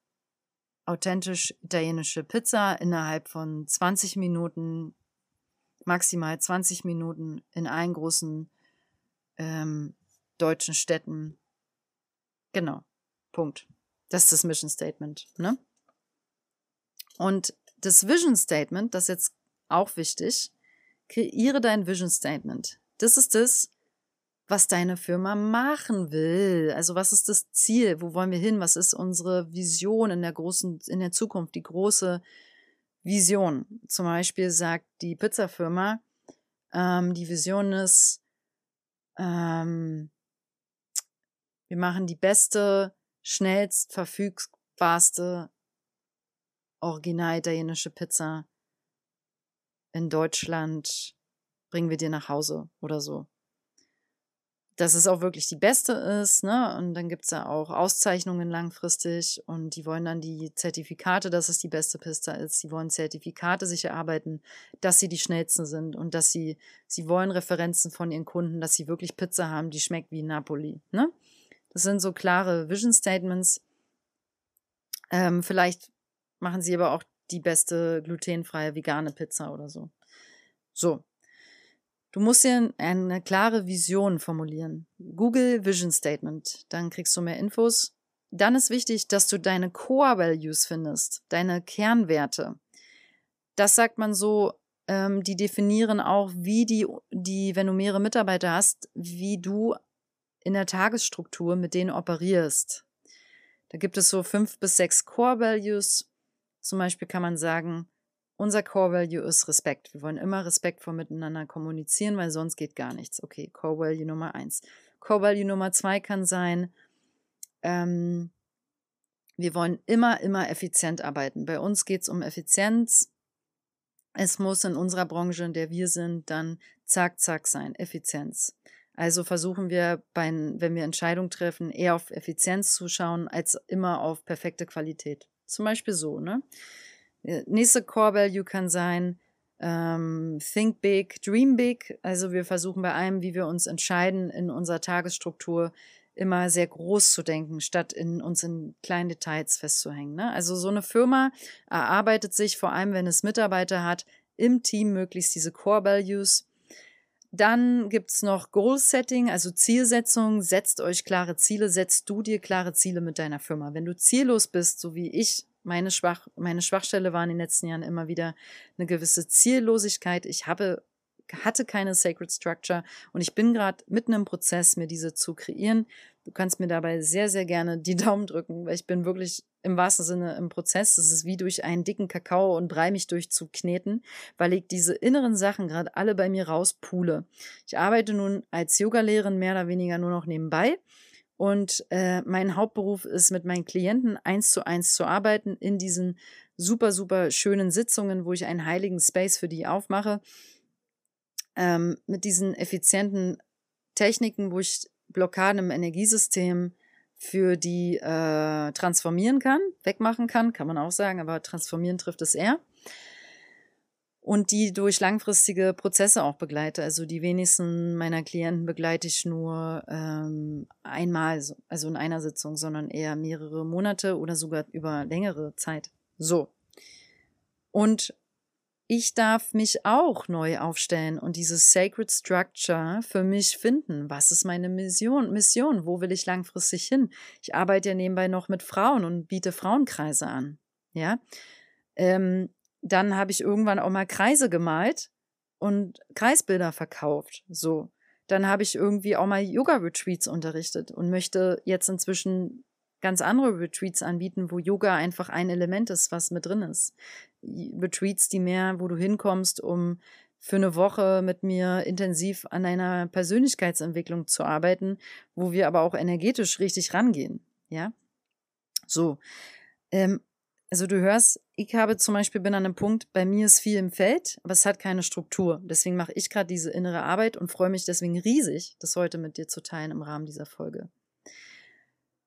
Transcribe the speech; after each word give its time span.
authentisch 0.86 1.53
italienische 1.62 2.23
Pizza 2.23 2.79
innerhalb 2.79 3.27
von 3.27 3.67
20 3.67 4.17
Minuten, 4.17 4.93
maximal 5.84 6.39
20 6.39 6.86
Minuten 6.86 7.43
in 7.53 7.67
allen 7.67 7.93
großen 7.93 8.49
ähm, 9.38 9.95
deutschen 10.38 10.73
Städten. 10.73 11.38
Genau. 12.53 12.84
Punkt. 13.31 13.67
Das 14.10 14.23
ist 14.23 14.31
das 14.31 14.43
Mission 14.43 14.69
Statement. 14.69 15.27
Ne? 15.38 15.58
Und 17.17 17.53
das 17.77 18.08
Vision 18.08 18.36
Statement, 18.36 18.93
das 18.93 19.03
ist 19.03 19.10
jetzt 19.10 19.34
auch 19.67 19.95
wichtig, 19.97 20.51
kreiere 21.10 21.62
dein 21.62 21.88
Vision 21.88 22.10
Statement. 22.10 22.79
Das 22.97 23.17
ist 23.17 23.36
das, 23.36 23.69
was 24.47 24.67
deine 24.67 24.97
Firma 24.97 25.36
machen 25.36 26.12
will. 26.12 26.71
Also 26.75 26.95
was 26.95 27.12
ist 27.12 27.29
das 27.29 27.49
Ziel? 27.51 28.01
Wo 28.01 28.13
wollen 28.13 28.31
wir 28.31 28.38
hin? 28.38 28.60
Was 28.60 28.75
ist 28.75 28.93
unsere 28.93 29.51
Vision 29.51 30.12
in 30.12 30.21
der 30.21 30.34
großen, 30.34 30.79
in 30.88 30.99
der 30.99 31.12
Zukunft? 31.12 31.55
Die 31.55 31.63
große 31.63 32.21
Vision. 33.03 33.65
Zum 33.88 34.05
Beispiel 34.05 34.51
sagt 34.51 34.86
die 35.01 35.15
Pizzafirma, 35.15 35.99
ähm, 36.73 37.13
die 37.13 37.27
Vision 37.27 37.73
ist, 37.73 38.21
ähm, 39.17 40.12
wir 41.67 41.77
machen 41.77 42.05
die 42.05 42.15
beste, 42.15 42.95
schnellst 43.23 43.93
verfügbarste 43.93 45.49
original 46.79 47.39
italienische 47.39 47.89
Pizza 47.89 48.47
in 49.93 50.10
Deutschland 50.10 51.14
bringen 51.76 51.90
wir 51.90 51.98
dir 51.98 52.10
nach 52.10 52.30
Hause 52.30 52.70
oder 52.80 53.02
so 53.02 53.26
dass 54.78 54.94
es 54.94 55.08
auch 55.08 55.22
wirklich 55.22 55.48
die 55.48 55.56
beste 55.56 55.94
ist, 55.94 56.44
ne? 56.44 56.76
Und 56.78 56.96
dann 56.96 57.08
gibt 57.08 57.24
es 57.24 57.32
ja 57.32 57.46
auch 57.48 57.70
Auszeichnungen 57.70 58.50
langfristig 58.50 59.42
und 59.46 59.76
die 59.76 59.86
wollen 59.86 60.04
dann 60.04 60.20
die 60.20 60.54
Zertifikate, 60.54 61.30
dass 61.30 61.48
es 61.48 61.60
die 61.60 61.70
beste 61.70 61.98
Pista 61.98 62.34
ist. 62.34 62.60
Sie 62.60 62.72
wollen 62.72 62.90
Zertifikate 62.90 63.68
sich 63.68 63.86
erarbeiten, 63.86 64.42
dass 64.82 65.00
sie 65.00 65.08
die 65.08 65.18
schnellsten 65.18 65.66
sind 65.66 65.96
und 65.96 66.14
dass 66.14 66.32
sie, 66.32 66.58
sie 66.88 67.08
wollen 67.08 67.32
Referenzen 67.32 67.90
von 67.90 68.12
ihren 68.12 68.26
Kunden, 68.26 68.60
dass 68.60 68.74
sie 68.74 68.90
wirklich 68.90 69.16
Pizza 69.16 69.50
haben, 69.50 69.70
die 69.70 69.80
schmeckt 69.80 70.12
wie 70.12 70.24
Napoli, 70.24 70.82
ne? 70.92 71.10
Das 71.70 71.84
sind 71.84 72.02
so 72.02 72.12
klare 72.12 72.68
Vision 72.70 72.92
Statements. 72.92 73.62
Ähm, 75.10 75.42
vielleicht 75.42 75.90
machen 76.40 76.62
sie 76.62 76.76
aber 76.76 76.92
auch 76.92 77.04
die 77.32 77.40
beste 77.40 78.02
glutenfreie 78.04 78.76
vegane 78.76 79.12
Pizza 79.12 79.54
oder 79.54 79.70
so. 79.70 79.90
So, 80.74 81.04
Du 82.15 82.21
musst 82.21 82.45
dir 82.45 82.73
eine 82.78 83.21
klare 83.21 83.65
Vision 83.65 84.19
formulieren. 84.19 84.88
Google 85.17 85.65
Vision 85.65 85.91
Statement. 85.91 86.65
Dann 86.69 86.89
kriegst 86.89 87.17
du 87.17 87.21
mehr 87.21 87.38
Infos. 87.38 87.93
Dann 88.32 88.56
ist 88.56 88.69
wichtig, 88.69 89.10
dass 89.10 89.28
du 89.28 89.38
deine 89.38 89.69
Core 89.69 90.17
Values 90.17 90.65
findest, 90.65 91.25
deine 91.28 91.62
Kernwerte. 91.62 92.58
Das 93.58 93.75
sagt 93.75 93.97
man 93.97 94.13
so, 94.13 94.54
ähm, 94.88 95.23
die 95.23 95.36
definieren 95.36 95.99
auch, 95.99 96.32
wie 96.34 96.65
die, 96.65 96.88
die, 97.12 97.54
wenn 97.58 97.67
du 97.67 97.73
mehrere 97.73 97.99
Mitarbeiter 97.99 98.54
hast, 98.54 98.89
wie 98.93 99.41
du 99.41 99.75
in 100.39 100.54
der 100.54 100.67
Tagesstruktur 100.67 101.58
mit 101.58 101.73
denen 101.73 101.91
operierst. 101.91 102.86
Da 103.71 103.78
gibt 103.78 103.97
es 103.97 104.08
so 104.08 104.23
fünf 104.23 104.58
bis 104.58 104.78
sechs 104.78 105.04
Core 105.04 105.41
Values. 105.41 106.10
Zum 106.62 106.80
Beispiel 106.80 107.10
kann 107.10 107.23
man 107.23 107.36
sagen, 107.36 107.89
unser 108.38 108.63
Core 108.63 108.91
Value 108.91 109.21
ist 109.21 109.48
Respekt. 109.48 109.93
Wir 109.93 110.02
wollen 110.02 110.17
immer 110.17 110.45
respektvoll 110.45 110.93
miteinander 110.93 111.45
kommunizieren, 111.45 112.17
weil 112.17 112.32
sonst 112.32 112.56
geht 112.56 112.76
gar 112.76 112.93
nichts. 112.93 113.24
Okay, 113.24 113.50
Core 113.52 113.80
Value 113.80 114.06
Nummer 114.06 114.36
eins. 114.36 114.62
Core 115.00 115.21
Value 115.21 115.45
Nummer 115.45 115.71
zwei 115.71 116.00
kann 116.00 116.26
sein, 116.26 116.74
ähm, 117.62 118.30
wir 119.38 119.54
wollen 119.54 119.80
immer, 119.86 120.21
immer 120.21 120.50
effizient 120.50 121.02
arbeiten. 121.02 121.45
Bei 121.45 121.60
uns 121.60 121.86
geht 121.86 122.04
es 122.04 122.10
um 122.10 122.21
Effizienz. 122.21 123.12
Es 124.13 124.39
muss 124.39 124.63
in 124.63 124.76
unserer 124.76 125.06
Branche, 125.06 125.43
in 125.43 125.54
der 125.54 125.69
wir 125.71 125.88
sind, 125.89 126.30
dann 126.30 126.60
zack, 126.86 127.19
zack 127.19 127.48
sein. 127.48 127.76
Effizienz. 127.76 128.56
Also 128.95 129.26
versuchen 129.26 129.69
wir, 129.69 130.02
bei, 130.13 130.32
wenn 130.32 130.74
wir 130.74 130.84
Entscheidungen 130.84 131.30
treffen, 131.30 131.69
eher 131.69 131.95
auf 131.95 132.12
Effizienz 132.12 132.74
zu 132.74 132.88
schauen, 132.88 133.28
als 133.28 133.60
immer 133.67 134.00
auf 134.00 134.24
perfekte 134.24 134.65
Qualität. 134.65 135.28
Zum 135.45 135.65
Beispiel 135.65 135.93
so, 135.93 136.19
ne? 136.21 136.41
Äh, 137.26 137.44
nächste 137.48 137.84
Core 137.84 138.14
Value 138.14 138.44
kann 138.44 138.70
sein, 138.70 139.20
ähm, 139.60 140.40
Think 140.40 140.82
Big, 140.82 141.22
Dream 141.22 141.56
Big. 141.56 141.98
Also 142.02 142.32
wir 142.32 142.46
versuchen 142.46 142.82
bei 142.82 142.94
allem, 142.94 143.22
wie 143.22 143.34
wir 143.34 143.48
uns 143.48 143.68
entscheiden, 143.68 144.30
in 144.30 144.50
unserer 144.50 144.82
Tagesstruktur 144.82 145.72
immer 146.14 146.50
sehr 146.50 146.68
groß 146.68 147.12
zu 147.12 147.24
denken, 147.24 147.60
statt 147.60 147.92
in 147.92 148.22
uns 148.22 148.44
in 148.44 148.76
kleinen 148.82 149.10
Details 149.10 149.58
festzuhängen. 149.58 150.16
Ne? 150.16 150.32
Also 150.32 150.56
so 150.56 150.70
eine 150.70 150.82
Firma 150.82 151.32
erarbeitet 151.70 152.34
sich, 152.34 152.58
vor 152.58 152.72
allem 152.72 152.94
wenn 152.94 153.08
es 153.08 153.24
Mitarbeiter 153.24 153.84
hat, 153.84 154.06
im 154.38 154.64
Team 154.64 154.94
möglichst 154.94 155.36
diese 155.36 155.52
Core 155.52 155.84
Values. 155.84 156.48
Dann 157.32 157.90
gibt 157.90 158.12
es 158.12 158.24
noch 158.24 158.52
Goal 158.52 158.78
Setting, 158.78 159.30
also 159.30 159.52
Zielsetzung. 159.52 160.42
Setzt 160.42 160.80
euch 160.80 161.04
klare 161.04 161.36
Ziele, 161.36 161.68
setzt 161.70 162.10
du 162.10 162.22
dir 162.22 162.40
klare 162.40 162.72
Ziele 162.72 163.02
mit 163.02 163.20
deiner 163.20 163.40
Firma. 163.40 163.74
Wenn 163.74 163.84
du 163.84 163.96
ziellos 163.96 164.48
bist, 164.48 164.80
so 164.80 164.96
wie 164.96 165.10
ich 165.10 165.46
meine, 165.65 165.91
Schwach, 165.91 166.28
meine 166.36 166.62
Schwachstelle 166.62 167.13
war 167.13 167.23
in 167.23 167.30
den 167.30 167.38
letzten 167.38 167.67
Jahren 167.67 167.84
immer 167.84 168.08
wieder 168.08 168.36
eine 168.78 168.86
gewisse 168.86 169.28
Ziellosigkeit. 169.28 170.25
Ich 170.25 170.47
habe, 170.47 170.84
hatte 171.43 171.65
keine 171.65 171.95
Sacred 171.95 172.32
Structure 172.32 172.84
und 173.12 173.21
ich 173.21 173.36
bin 173.36 173.54
gerade 173.54 173.84
mitten 173.88 174.13
im 174.13 174.25
Prozess, 174.25 174.78
mir 174.78 174.87
diese 174.87 175.13
zu 175.13 175.33
kreieren. 175.33 175.87
Du 176.23 176.31
kannst 176.31 176.60
mir 176.60 176.67
dabei 176.67 177.02
sehr, 177.02 177.29
sehr 177.29 177.46
gerne 177.46 177.77
die 177.77 177.96
Daumen 177.96 178.27
drücken, 178.27 178.65
weil 178.65 178.75
ich 178.75 178.87
bin 178.87 179.06
wirklich 179.06 179.44
im 179.63 179.77
wahrsten 179.77 180.06
Sinne 180.06 180.35
im 180.37 180.50
Prozess. 180.50 180.98
Es 180.98 181.12
ist 181.12 181.25
wie 181.25 181.37
durch 181.37 181.63
einen 181.63 181.83
dicken 181.83 182.08
Kakao 182.08 182.56
und 182.56 182.67
Brei 182.67 182.92
mich 182.92 183.08
durchzukneten, 183.08 184.04
weil 184.37 184.54
ich 184.54 184.67
diese 184.67 184.94
inneren 184.94 185.35
Sachen 185.35 185.67
gerade 185.67 185.96
alle 185.96 186.13
bei 186.13 186.29
mir 186.29 186.48
rauspule. 186.48 187.25
Ich 187.67 187.77
arbeite 187.77 188.13
nun 188.13 188.44
als 188.52 188.77
Yogalehrerin 188.77 189.40
mehr 189.40 189.54
oder 189.54 189.67
weniger 189.67 189.98
nur 189.98 190.12
noch 190.12 190.27
nebenbei 190.27 190.77
und 191.38 191.86
äh, 191.90 192.21
mein 192.21 192.56
Hauptberuf 192.56 193.06
ist, 193.06 193.31
mit 193.31 193.46
meinen 193.46 193.65
Klienten 193.65 194.17
eins 194.23 194.52
zu 194.52 194.65
eins 194.65 194.94
zu 194.94 195.06
arbeiten 195.06 195.58
in 195.60 195.77
diesen 195.77 196.17
super, 196.58 196.92
super 196.92 197.31
schönen 197.31 197.71
Sitzungen, 197.71 198.25
wo 198.25 198.33
ich 198.33 198.46
einen 198.46 198.65
heiligen 198.65 199.00
Space 199.00 199.38
für 199.38 199.50
die 199.50 199.67
aufmache. 199.67 200.21
Ähm, 201.58 201.98
mit 202.06 202.23
diesen 202.23 202.54
effizienten 202.54 203.38
Techniken, 203.96 204.52
wo 204.52 204.60
ich 204.60 204.90
Blockaden 205.10 205.60
im 205.60 205.71
Energiesystem 205.71 206.73
für 207.17 207.56
die 207.56 207.98
äh, 207.98 208.71
transformieren 208.73 209.40
kann, 209.40 209.62
wegmachen 209.83 210.27
kann, 210.27 210.54
kann 210.54 210.67
man 210.67 210.77
auch 210.77 210.92
sagen, 210.92 211.21
aber 211.21 211.42
transformieren 211.42 211.98
trifft 211.98 212.21
es 212.21 212.36
eher. 212.36 212.60
Und 214.26 214.50
die 214.50 214.73
durch 214.73 215.00
langfristige 215.00 215.76
Prozesse 215.76 216.23
auch 216.23 216.36
begleite. 216.36 216.82
Also 216.82 217.06
die 217.06 217.21
wenigsten 217.21 217.96
meiner 217.96 218.23
Klienten 218.23 218.65
begleite 218.65 219.08
ich 219.08 219.23
nur 219.23 219.84
ähm, 219.88 220.67
einmal, 220.82 221.44
also 221.69 221.88
in 221.88 221.96
einer 221.96 222.19
Sitzung, 222.19 222.58
sondern 222.58 222.90
eher 222.90 223.15
mehrere 223.15 223.63
Monate 223.63 224.17
oder 224.17 224.36
sogar 224.36 224.65
über 224.71 225.06
längere 225.06 225.56
Zeit. 225.56 225.92
So. 226.17 226.50
Und 227.69 228.15
ich 228.88 229.13
darf 229.13 229.54
mich 229.54 229.86
auch 229.86 230.28
neu 230.28 230.58
aufstellen 230.58 231.19
und 231.19 231.36
dieses 231.36 231.71
Sacred 231.71 232.12
Structure 232.12 233.02
für 233.04 233.23
mich 233.23 233.58
finden. 233.58 234.10
Was 234.10 234.32
ist 234.32 234.44
meine 234.44 234.69
Mission? 234.69 235.32
Mission? 235.34 235.86
Wo 235.86 236.02
will 236.02 236.12
ich 236.12 236.26
langfristig 236.26 236.88
hin? 236.88 237.12
Ich 237.44 237.54
arbeite 237.54 237.90
ja 237.90 237.96
nebenbei 237.96 238.28
noch 238.28 238.50
mit 238.50 238.63
Frauen 238.63 239.06
und 239.06 239.28
biete 239.28 239.52
Frauenkreise 239.52 240.26
an. 240.26 240.58
Ja. 240.94 241.19
Ähm, 241.96 242.50
dann 242.86 243.15
habe 243.15 243.31
ich 243.31 243.42
irgendwann 243.42 243.79
auch 243.79 243.90
mal 243.90 244.06
Kreise 244.06 244.48
gemalt 244.48 245.10
und 245.58 246.00
Kreisbilder 246.13 246.71
verkauft. 246.71 247.44
So. 247.50 247.90
Dann 248.27 248.48
habe 248.48 248.63
ich 248.63 248.75
irgendwie 248.75 249.15
auch 249.15 249.25
mal 249.25 249.42
Yoga-Retreats 249.42 250.27
unterrichtet 250.27 250.92
und 250.92 251.10
möchte 251.10 251.62
jetzt 251.65 251.90
inzwischen 251.90 252.63
ganz 253.02 253.21
andere 253.21 253.60
Retreats 253.60 254.04
anbieten, 254.04 254.52
wo 254.52 254.60
Yoga 254.60 254.96
einfach 254.96 255.29
ein 255.29 255.50
Element 255.50 255.90
ist, 255.90 256.12
was 256.12 256.29
mit 256.29 256.46
drin 256.46 256.62
ist. 256.62 256.94
Retreats, 257.44 258.29
die 258.29 258.40
mehr, 258.40 258.79
wo 258.79 258.88
du 258.88 258.96
hinkommst, 258.96 259.62
um 259.62 260.00
für 260.40 260.56
eine 260.56 260.75
Woche 260.75 261.21
mit 261.23 261.42
mir 261.42 261.88
intensiv 261.88 262.46
an 262.52 262.65
einer 262.65 263.08
Persönlichkeitsentwicklung 263.08 264.27
zu 264.27 264.44
arbeiten, 264.44 265.00
wo 265.33 265.52
wir 265.52 265.67
aber 265.67 265.81
auch 265.81 265.96
energetisch 265.96 266.60
richtig 266.60 266.94
rangehen. 266.94 267.44
Ja, 267.69 267.94
so. 268.86 269.17
Ähm, 269.92 270.21
also 270.70 270.88
du 270.88 271.00
hörst, 271.00 271.40
ich 271.56 271.74
habe 271.76 271.98
zum 271.98 272.13
Beispiel 272.13 272.42
bin 272.42 272.56
an 272.56 272.66
einem 272.66 272.76
Punkt, 272.76 273.12
bei 273.13 273.26
mir 273.26 273.46
ist 273.46 273.60
viel 273.60 273.78
im 273.78 273.92
Feld, 273.92 274.40
aber 274.44 274.54
es 274.54 274.66
hat 274.66 274.80
keine 274.80 275.04
Struktur. 275.04 275.62
Deswegen 275.63 275.96
mache 275.96 276.13
ich 276.13 276.30
gerade 276.30 276.48
diese 276.48 276.72
innere 276.72 277.04
Arbeit 277.04 277.38
und 277.38 277.52
freue 277.52 277.70
mich 277.70 277.86
deswegen 277.86 278.18
riesig, 278.20 278.76
das 278.80 278.96
heute 278.96 279.18
mit 279.18 279.38
dir 279.38 279.48
zu 279.48 279.62
teilen 279.62 279.92
im 279.92 280.02
Rahmen 280.02 280.26
dieser 280.26 280.46
Folge. 280.46 280.90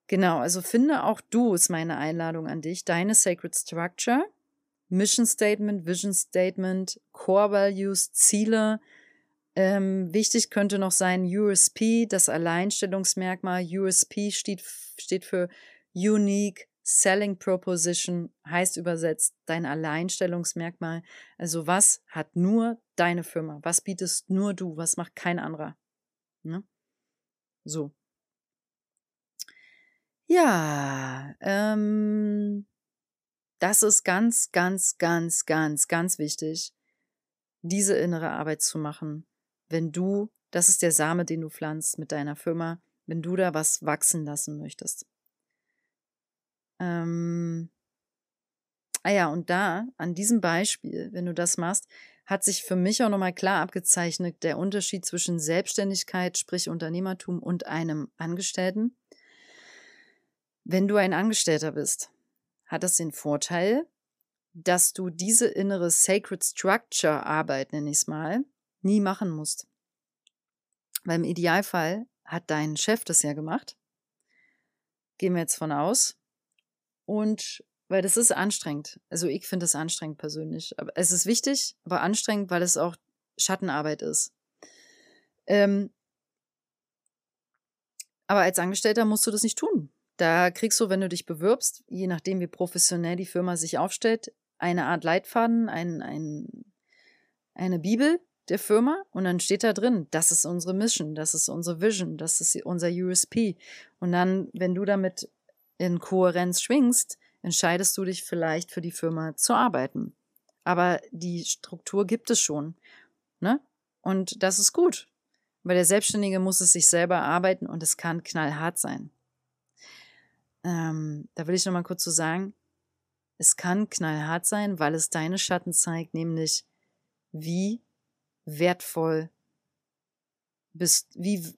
Genau, 0.07 0.39
also 0.39 0.63
finde 0.63 1.05
auch 1.05 1.21
du, 1.21 1.53
ist 1.53 1.69
meine 1.69 1.99
Einladung 1.99 2.47
an 2.47 2.63
dich, 2.63 2.85
deine 2.85 3.15
Sacred 3.15 3.55
Structure, 3.55 4.25
Mission 4.89 5.27
Statement, 5.27 5.85
Vision 5.87 6.15
Statement, 6.15 6.99
Core 7.13 7.51
Values, 7.51 8.13
Ziele. 8.13 8.81
Ähm, 9.55 10.15
wichtig 10.15 10.49
könnte 10.49 10.79
noch 10.79 10.93
sein 10.93 11.25
USP, 11.25 12.07
das 12.07 12.31
Alleinstellungsmerkmal. 12.31 13.63
USP 13.63 14.31
steht, 14.31 14.63
steht 14.97 15.27
für 15.27 15.49
Unique 15.95 16.69
Selling 16.91 17.39
Proposition 17.39 18.33
heißt 18.47 18.79
übersetzt 18.79 19.37
dein 19.45 19.67
Alleinstellungsmerkmal. 19.67 21.03
Also 21.37 21.67
was 21.67 22.03
hat 22.07 22.35
nur 22.35 22.81
deine 22.97 23.25
Firma? 23.25 23.61
Was 23.63 23.83
bietest 23.83 24.31
nur 24.31 24.55
du? 24.55 24.75
Was 24.79 24.97
macht 24.97 25.15
kein 25.15 25.39
anderer? 25.39 25.77
Ne? 26.45 26.65
So. 27.65 27.93
Ja, 30.29 31.35
ähm, 31.41 32.67
das 33.59 33.83
ist 33.83 34.03
ganz, 34.03 34.51
ganz, 34.51 34.97
ganz, 34.97 35.45
ganz, 35.45 35.89
ganz 35.89 36.19
wichtig, 36.19 36.73
diese 37.61 37.99
innere 37.99 38.31
Arbeit 38.31 38.63
zu 38.63 38.79
machen. 38.79 39.27
Wenn 39.69 39.93
du, 39.93 40.33
das 40.53 40.71
ist 40.71 40.81
der 40.81 40.93
Same, 40.93 41.27
den 41.27 41.43
du 41.43 41.51
pflanzt 41.51 41.99
mit 41.99 42.13
deiner 42.13 42.35
Firma, 42.35 42.81
wenn 43.05 43.21
du 43.21 43.37
da 43.37 43.53
was 43.53 43.85
wachsen 43.85 44.25
lassen 44.25 44.57
möchtest. 44.57 45.05
Ähm, 46.79 47.71
ah 49.03 49.11
ja, 49.11 49.29
und 49.29 49.51
da, 49.51 49.87
an 49.97 50.15
diesem 50.15 50.41
Beispiel, 50.41 51.09
wenn 51.13 51.27
du 51.27 51.35
das 51.35 51.57
machst, 51.57 51.89
hat 52.27 52.45
sich 52.45 52.63
für 52.63 52.77
mich 52.77 53.03
auch 53.03 53.09
nochmal 53.09 53.33
klar 53.33 53.63
abgezeichnet 53.63 54.43
der 54.43 54.59
Unterschied 54.59 55.07
zwischen 55.07 55.41
Selbstständigkeit, 55.41 56.37
sprich 56.37 56.69
Unternehmertum 56.69 57.43
und 57.43 57.67
einem 57.67 58.11
Angestellten. 58.19 58.95
Wenn 60.65 60.89
du 60.89 60.97
ein 60.97 61.15
Angestellter 61.15 61.73
bist, 61.73 62.11
hat 62.67 62.83
das 62.83 62.97
den 62.97 63.13
Vorteil, 63.13 63.87
dass 64.53 64.93
du 64.93 65.09
diese 65.09 65.47
innere 65.47 65.91
Sacred 65.91 66.45
Structure 66.45 67.25
Arbeit, 67.25 67.73
nenne 67.73 67.89
ich 67.89 67.99
es 67.99 68.07
mal, 68.07 68.45
nie 68.83 69.01
machen 69.01 69.31
musst. 69.31 69.67
Weil 71.05 71.21
im 71.21 71.25
Idealfall 71.25 72.07
hat 72.27 72.51
dein 72.51 72.77
Chef 72.77 73.05
das 73.05 73.23
ja 73.23 73.33
gemacht. 73.33 73.79
Gehen 75.17 75.33
wir 75.33 75.41
jetzt 75.41 75.57
von 75.57 75.73
aus. 75.73 76.18
Und 77.09 77.65
weil 77.89 78.03
das 78.03 78.19
ist 78.19 78.33
anstrengend. 78.33 79.01
Also 79.09 79.29
ich 79.29 79.47
finde 79.47 79.65
es 79.65 79.75
anstrengend 79.75 80.19
persönlich. 80.19 80.79
Aber 80.79 80.93
es 80.95 81.11
ist 81.11 81.25
wichtig, 81.25 81.75
aber 81.85 82.03
anstrengend, 82.03 82.51
weil 82.51 82.61
es 82.61 82.77
auch 82.77 82.97
Schattenarbeit 83.39 84.03
ist. 84.03 84.35
Ähm, 85.47 85.91
aber 88.27 88.41
als 88.41 88.59
Angestellter 88.59 89.07
musst 89.07 89.27
du 89.27 89.31
das 89.31 89.43
nicht 89.43 89.57
tun. 89.57 89.89
Da 90.19 90.51
kriegst 90.51 90.79
du, 90.81 90.91
wenn 90.91 91.01
du 91.01 91.09
dich 91.09 91.25
bewirbst, 91.25 91.83
je 91.89 92.09
nachdem, 92.09 92.41
wie 92.41 92.47
professionell 92.47 93.17
die 93.17 93.25
Firma 93.25 93.57
sich 93.57 93.79
aufstellt, 93.79 94.35
eine 94.59 94.85
Art 94.85 95.03
Leitfaden, 95.03 95.71
ein, 95.71 96.03
ein, 96.03 96.67
eine 97.55 97.79
Bibel 97.79 98.21
der 98.51 98.59
Firma 98.59 99.03
und 99.13 99.25
dann 99.25 99.41
steht 99.41 99.65
da 99.65 99.73
drin, 99.73 100.09
das 100.11 100.31
ist 100.31 100.45
unsere 100.45 100.75
Mission, 100.75 101.15
das 101.15 101.33
ist 101.33 101.49
unsere 101.49 101.81
Vision, 101.81 102.19
das 102.19 102.43
ist 102.43 102.55
unser 102.67 102.91
USP. 102.91 103.57
Und 103.99 104.13
dann, 104.13 104.51
wenn 104.53 104.75
du 104.75 104.85
damit 104.85 105.31
in 105.79 106.01
Kohärenz 106.01 106.61
schwingst, 106.61 107.19
entscheidest 107.43 107.97
du 107.97 108.05
dich 108.05 108.25
vielleicht 108.25 108.71
für 108.71 108.81
die 108.81 108.93
Firma 108.93 109.37
zu 109.37 109.55
arbeiten. 109.55 110.15
Aber 110.65 111.01
die 111.13 111.45
Struktur 111.45 112.07
gibt 112.07 112.31
es 112.31 112.41
schon. 112.41 112.75
Ne? 113.41 113.61
Und 114.03 114.43
das 114.43 114.59
ist 114.59 114.73
gut. 114.73 115.09
Weil 115.63 115.77
der 115.77 115.85
Selbstständige 115.85 116.41
muss 116.41 116.61
es 116.61 116.73
sich 116.73 116.89
selber 116.89 117.23
arbeiten 117.23 117.67
und 117.67 117.83
es 117.83 117.97
kann 117.97 118.23
knallhart 118.23 118.79
sein. 118.79 119.11
Ähm, 120.65 121.29
da 121.35 121.47
will 121.47 121.55
ich 121.55 121.65
nochmal 121.65 121.83
kurz 121.83 122.05
zu 122.05 122.11
so 122.11 122.17
sagen, 122.17 122.55
es 123.39 123.57
kann 123.57 123.89
knallhart 123.89 124.47
sein, 124.47 124.79
weil 124.79 124.95
es 124.95 125.11
deine 125.11 125.39
Schatten 125.39 125.73
zeigt, 125.73 126.13
nämlich 126.13 126.65
wie 127.33 127.81
wertvoll 128.45 129.31
bist, 130.73 131.09
wie, 131.15 131.55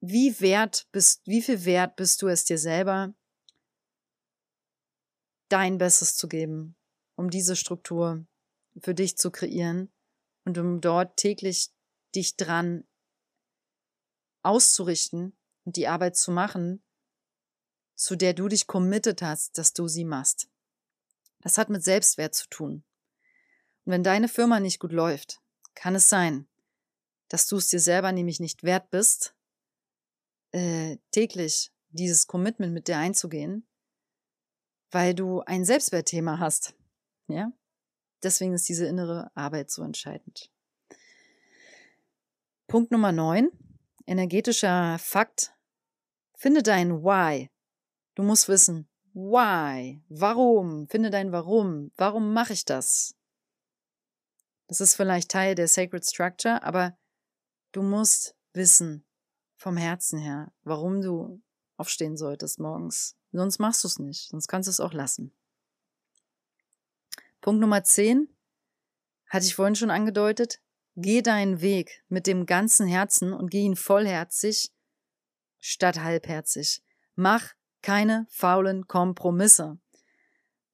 wie 0.00 0.40
wert 0.40 0.86
bist, 0.92 1.26
wie 1.26 1.42
viel 1.42 1.64
wert 1.64 1.96
bist 1.96 2.22
du 2.22 2.28
es 2.28 2.44
dir 2.44 2.58
selber, 2.58 3.14
dein 5.48 5.78
Bestes 5.78 6.16
zu 6.16 6.28
geben, 6.28 6.76
um 7.16 7.30
diese 7.30 7.56
Struktur 7.56 8.24
für 8.80 8.94
dich 8.94 9.16
zu 9.18 9.30
kreieren 9.30 9.92
und 10.44 10.56
um 10.58 10.80
dort 10.80 11.16
täglich 11.16 11.70
dich 12.14 12.36
dran 12.36 12.84
auszurichten 14.42 15.36
und 15.64 15.76
die 15.76 15.86
Arbeit 15.86 16.16
zu 16.16 16.30
machen, 16.30 16.82
zu 17.94 18.16
der 18.16 18.32
du 18.32 18.48
dich 18.48 18.66
committed 18.66 19.20
hast, 19.20 19.58
dass 19.58 19.74
du 19.74 19.86
sie 19.86 20.04
machst. 20.04 20.48
Das 21.40 21.58
hat 21.58 21.68
mit 21.68 21.84
Selbstwert 21.84 22.34
zu 22.34 22.48
tun. 22.48 22.84
Und 23.84 23.92
wenn 23.92 24.02
deine 24.02 24.28
Firma 24.28 24.60
nicht 24.60 24.78
gut 24.78 24.92
läuft, 24.92 25.40
kann 25.74 25.94
es 25.94 26.08
sein, 26.08 26.48
dass 27.28 27.46
du 27.46 27.56
es 27.56 27.68
dir 27.68 27.80
selber 27.80 28.12
nämlich 28.12 28.40
nicht 28.40 28.62
wert 28.62 28.90
bist, 28.90 29.34
äh, 30.52 30.96
täglich 31.10 31.72
dieses 31.90 32.26
Commitment 32.26 32.72
mit 32.72 32.88
dir 32.88 32.98
einzugehen, 32.98 33.66
weil 34.90 35.14
du 35.14 35.40
ein 35.40 35.64
Selbstwertthema 35.64 36.38
hast. 36.38 36.74
Ja? 37.28 37.52
Deswegen 38.22 38.54
ist 38.54 38.68
diese 38.68 38.86
innere 38.86 39.30
Arbeit 39.34 39.70
so 39.70 39.82
entscheidend. 39.82 40.50
Punkt 42.66 42.92
Nummer 42.92 43.12
9. 43.12 43.50
Energetischer 44.06 44.98
Fakt. 44.98 45.54
Finde 46.36 46.62
dein 46.62 47.02
Why. 47.02 47.50
Du 48.14 48.22
musst 48.22 48.48
wissen, 48.48 48.88
why? 49.12 50.02
Warum? 50.08 50.88
Finde 50.88 51.10
dein 51.10 51.32
Warum. 51.32 51.90
Warum 51.96 52.32
mache 52.32 52.52
ich 52.52 52.64
das? 52.64 53.14
Das 54.68 54.80
ist 54.80 54.94
vielleicht 54.94 55.30
Teil 55.30 55.54
der 55.54 55.68
Sacred 55.68 56.06
Structure, 56.06 56.62
aber 56.62 56.96
du 57.72 57.82
musst 57.82 58.36
wissen, 58.52 59.04
vom 59.60 59.76
Herzen 59.76 60.18
her, 60.18 60.50
warum 60.62 61.02
du 61.02 61.42
aufstehen 61.76 62.16
solltest 62.16 62.58
morgens. 62.58 63.14
Sonst 63.30 63.58
machst 63.58 63.84
du 63.84 63.88
es 63.88 63.98
nicht, 63.98 64.30
sonst 64.30 64.48
kannst 64.48 64.68
du 64.68 64.70
es 64.70 64.80
auch 64.80 64.94
lassen. 64.94 65.34
Punkt 67.42 67.60
Nummer 67.60 67.84
10 67.84 68.34
hatte 69.28 69.44
ich 69.44 69.54
vorhin 69.54 69.76
schon 69.76 69.90
angedeutet. 69.90 70.62
Geh 70.96 71.20
deinen 71.20 71.60
Weg 71.60 72.02
mit 72.08 72.26
dem 72.26 72.46
ganzen 72.46 72.86
Herzen 72.86 73.34
und 73.34 73.50
geh 73.50 73.60
ihn 73.60 73.76
vollherzig 73.76 74.72
statt 75.58 76.00
halbherzig. 76.00 76.82
Mach 77.14 77.52
keine 77.82 78.26
faulen 78.30 78.86
Kompromisse. 78.86 79.78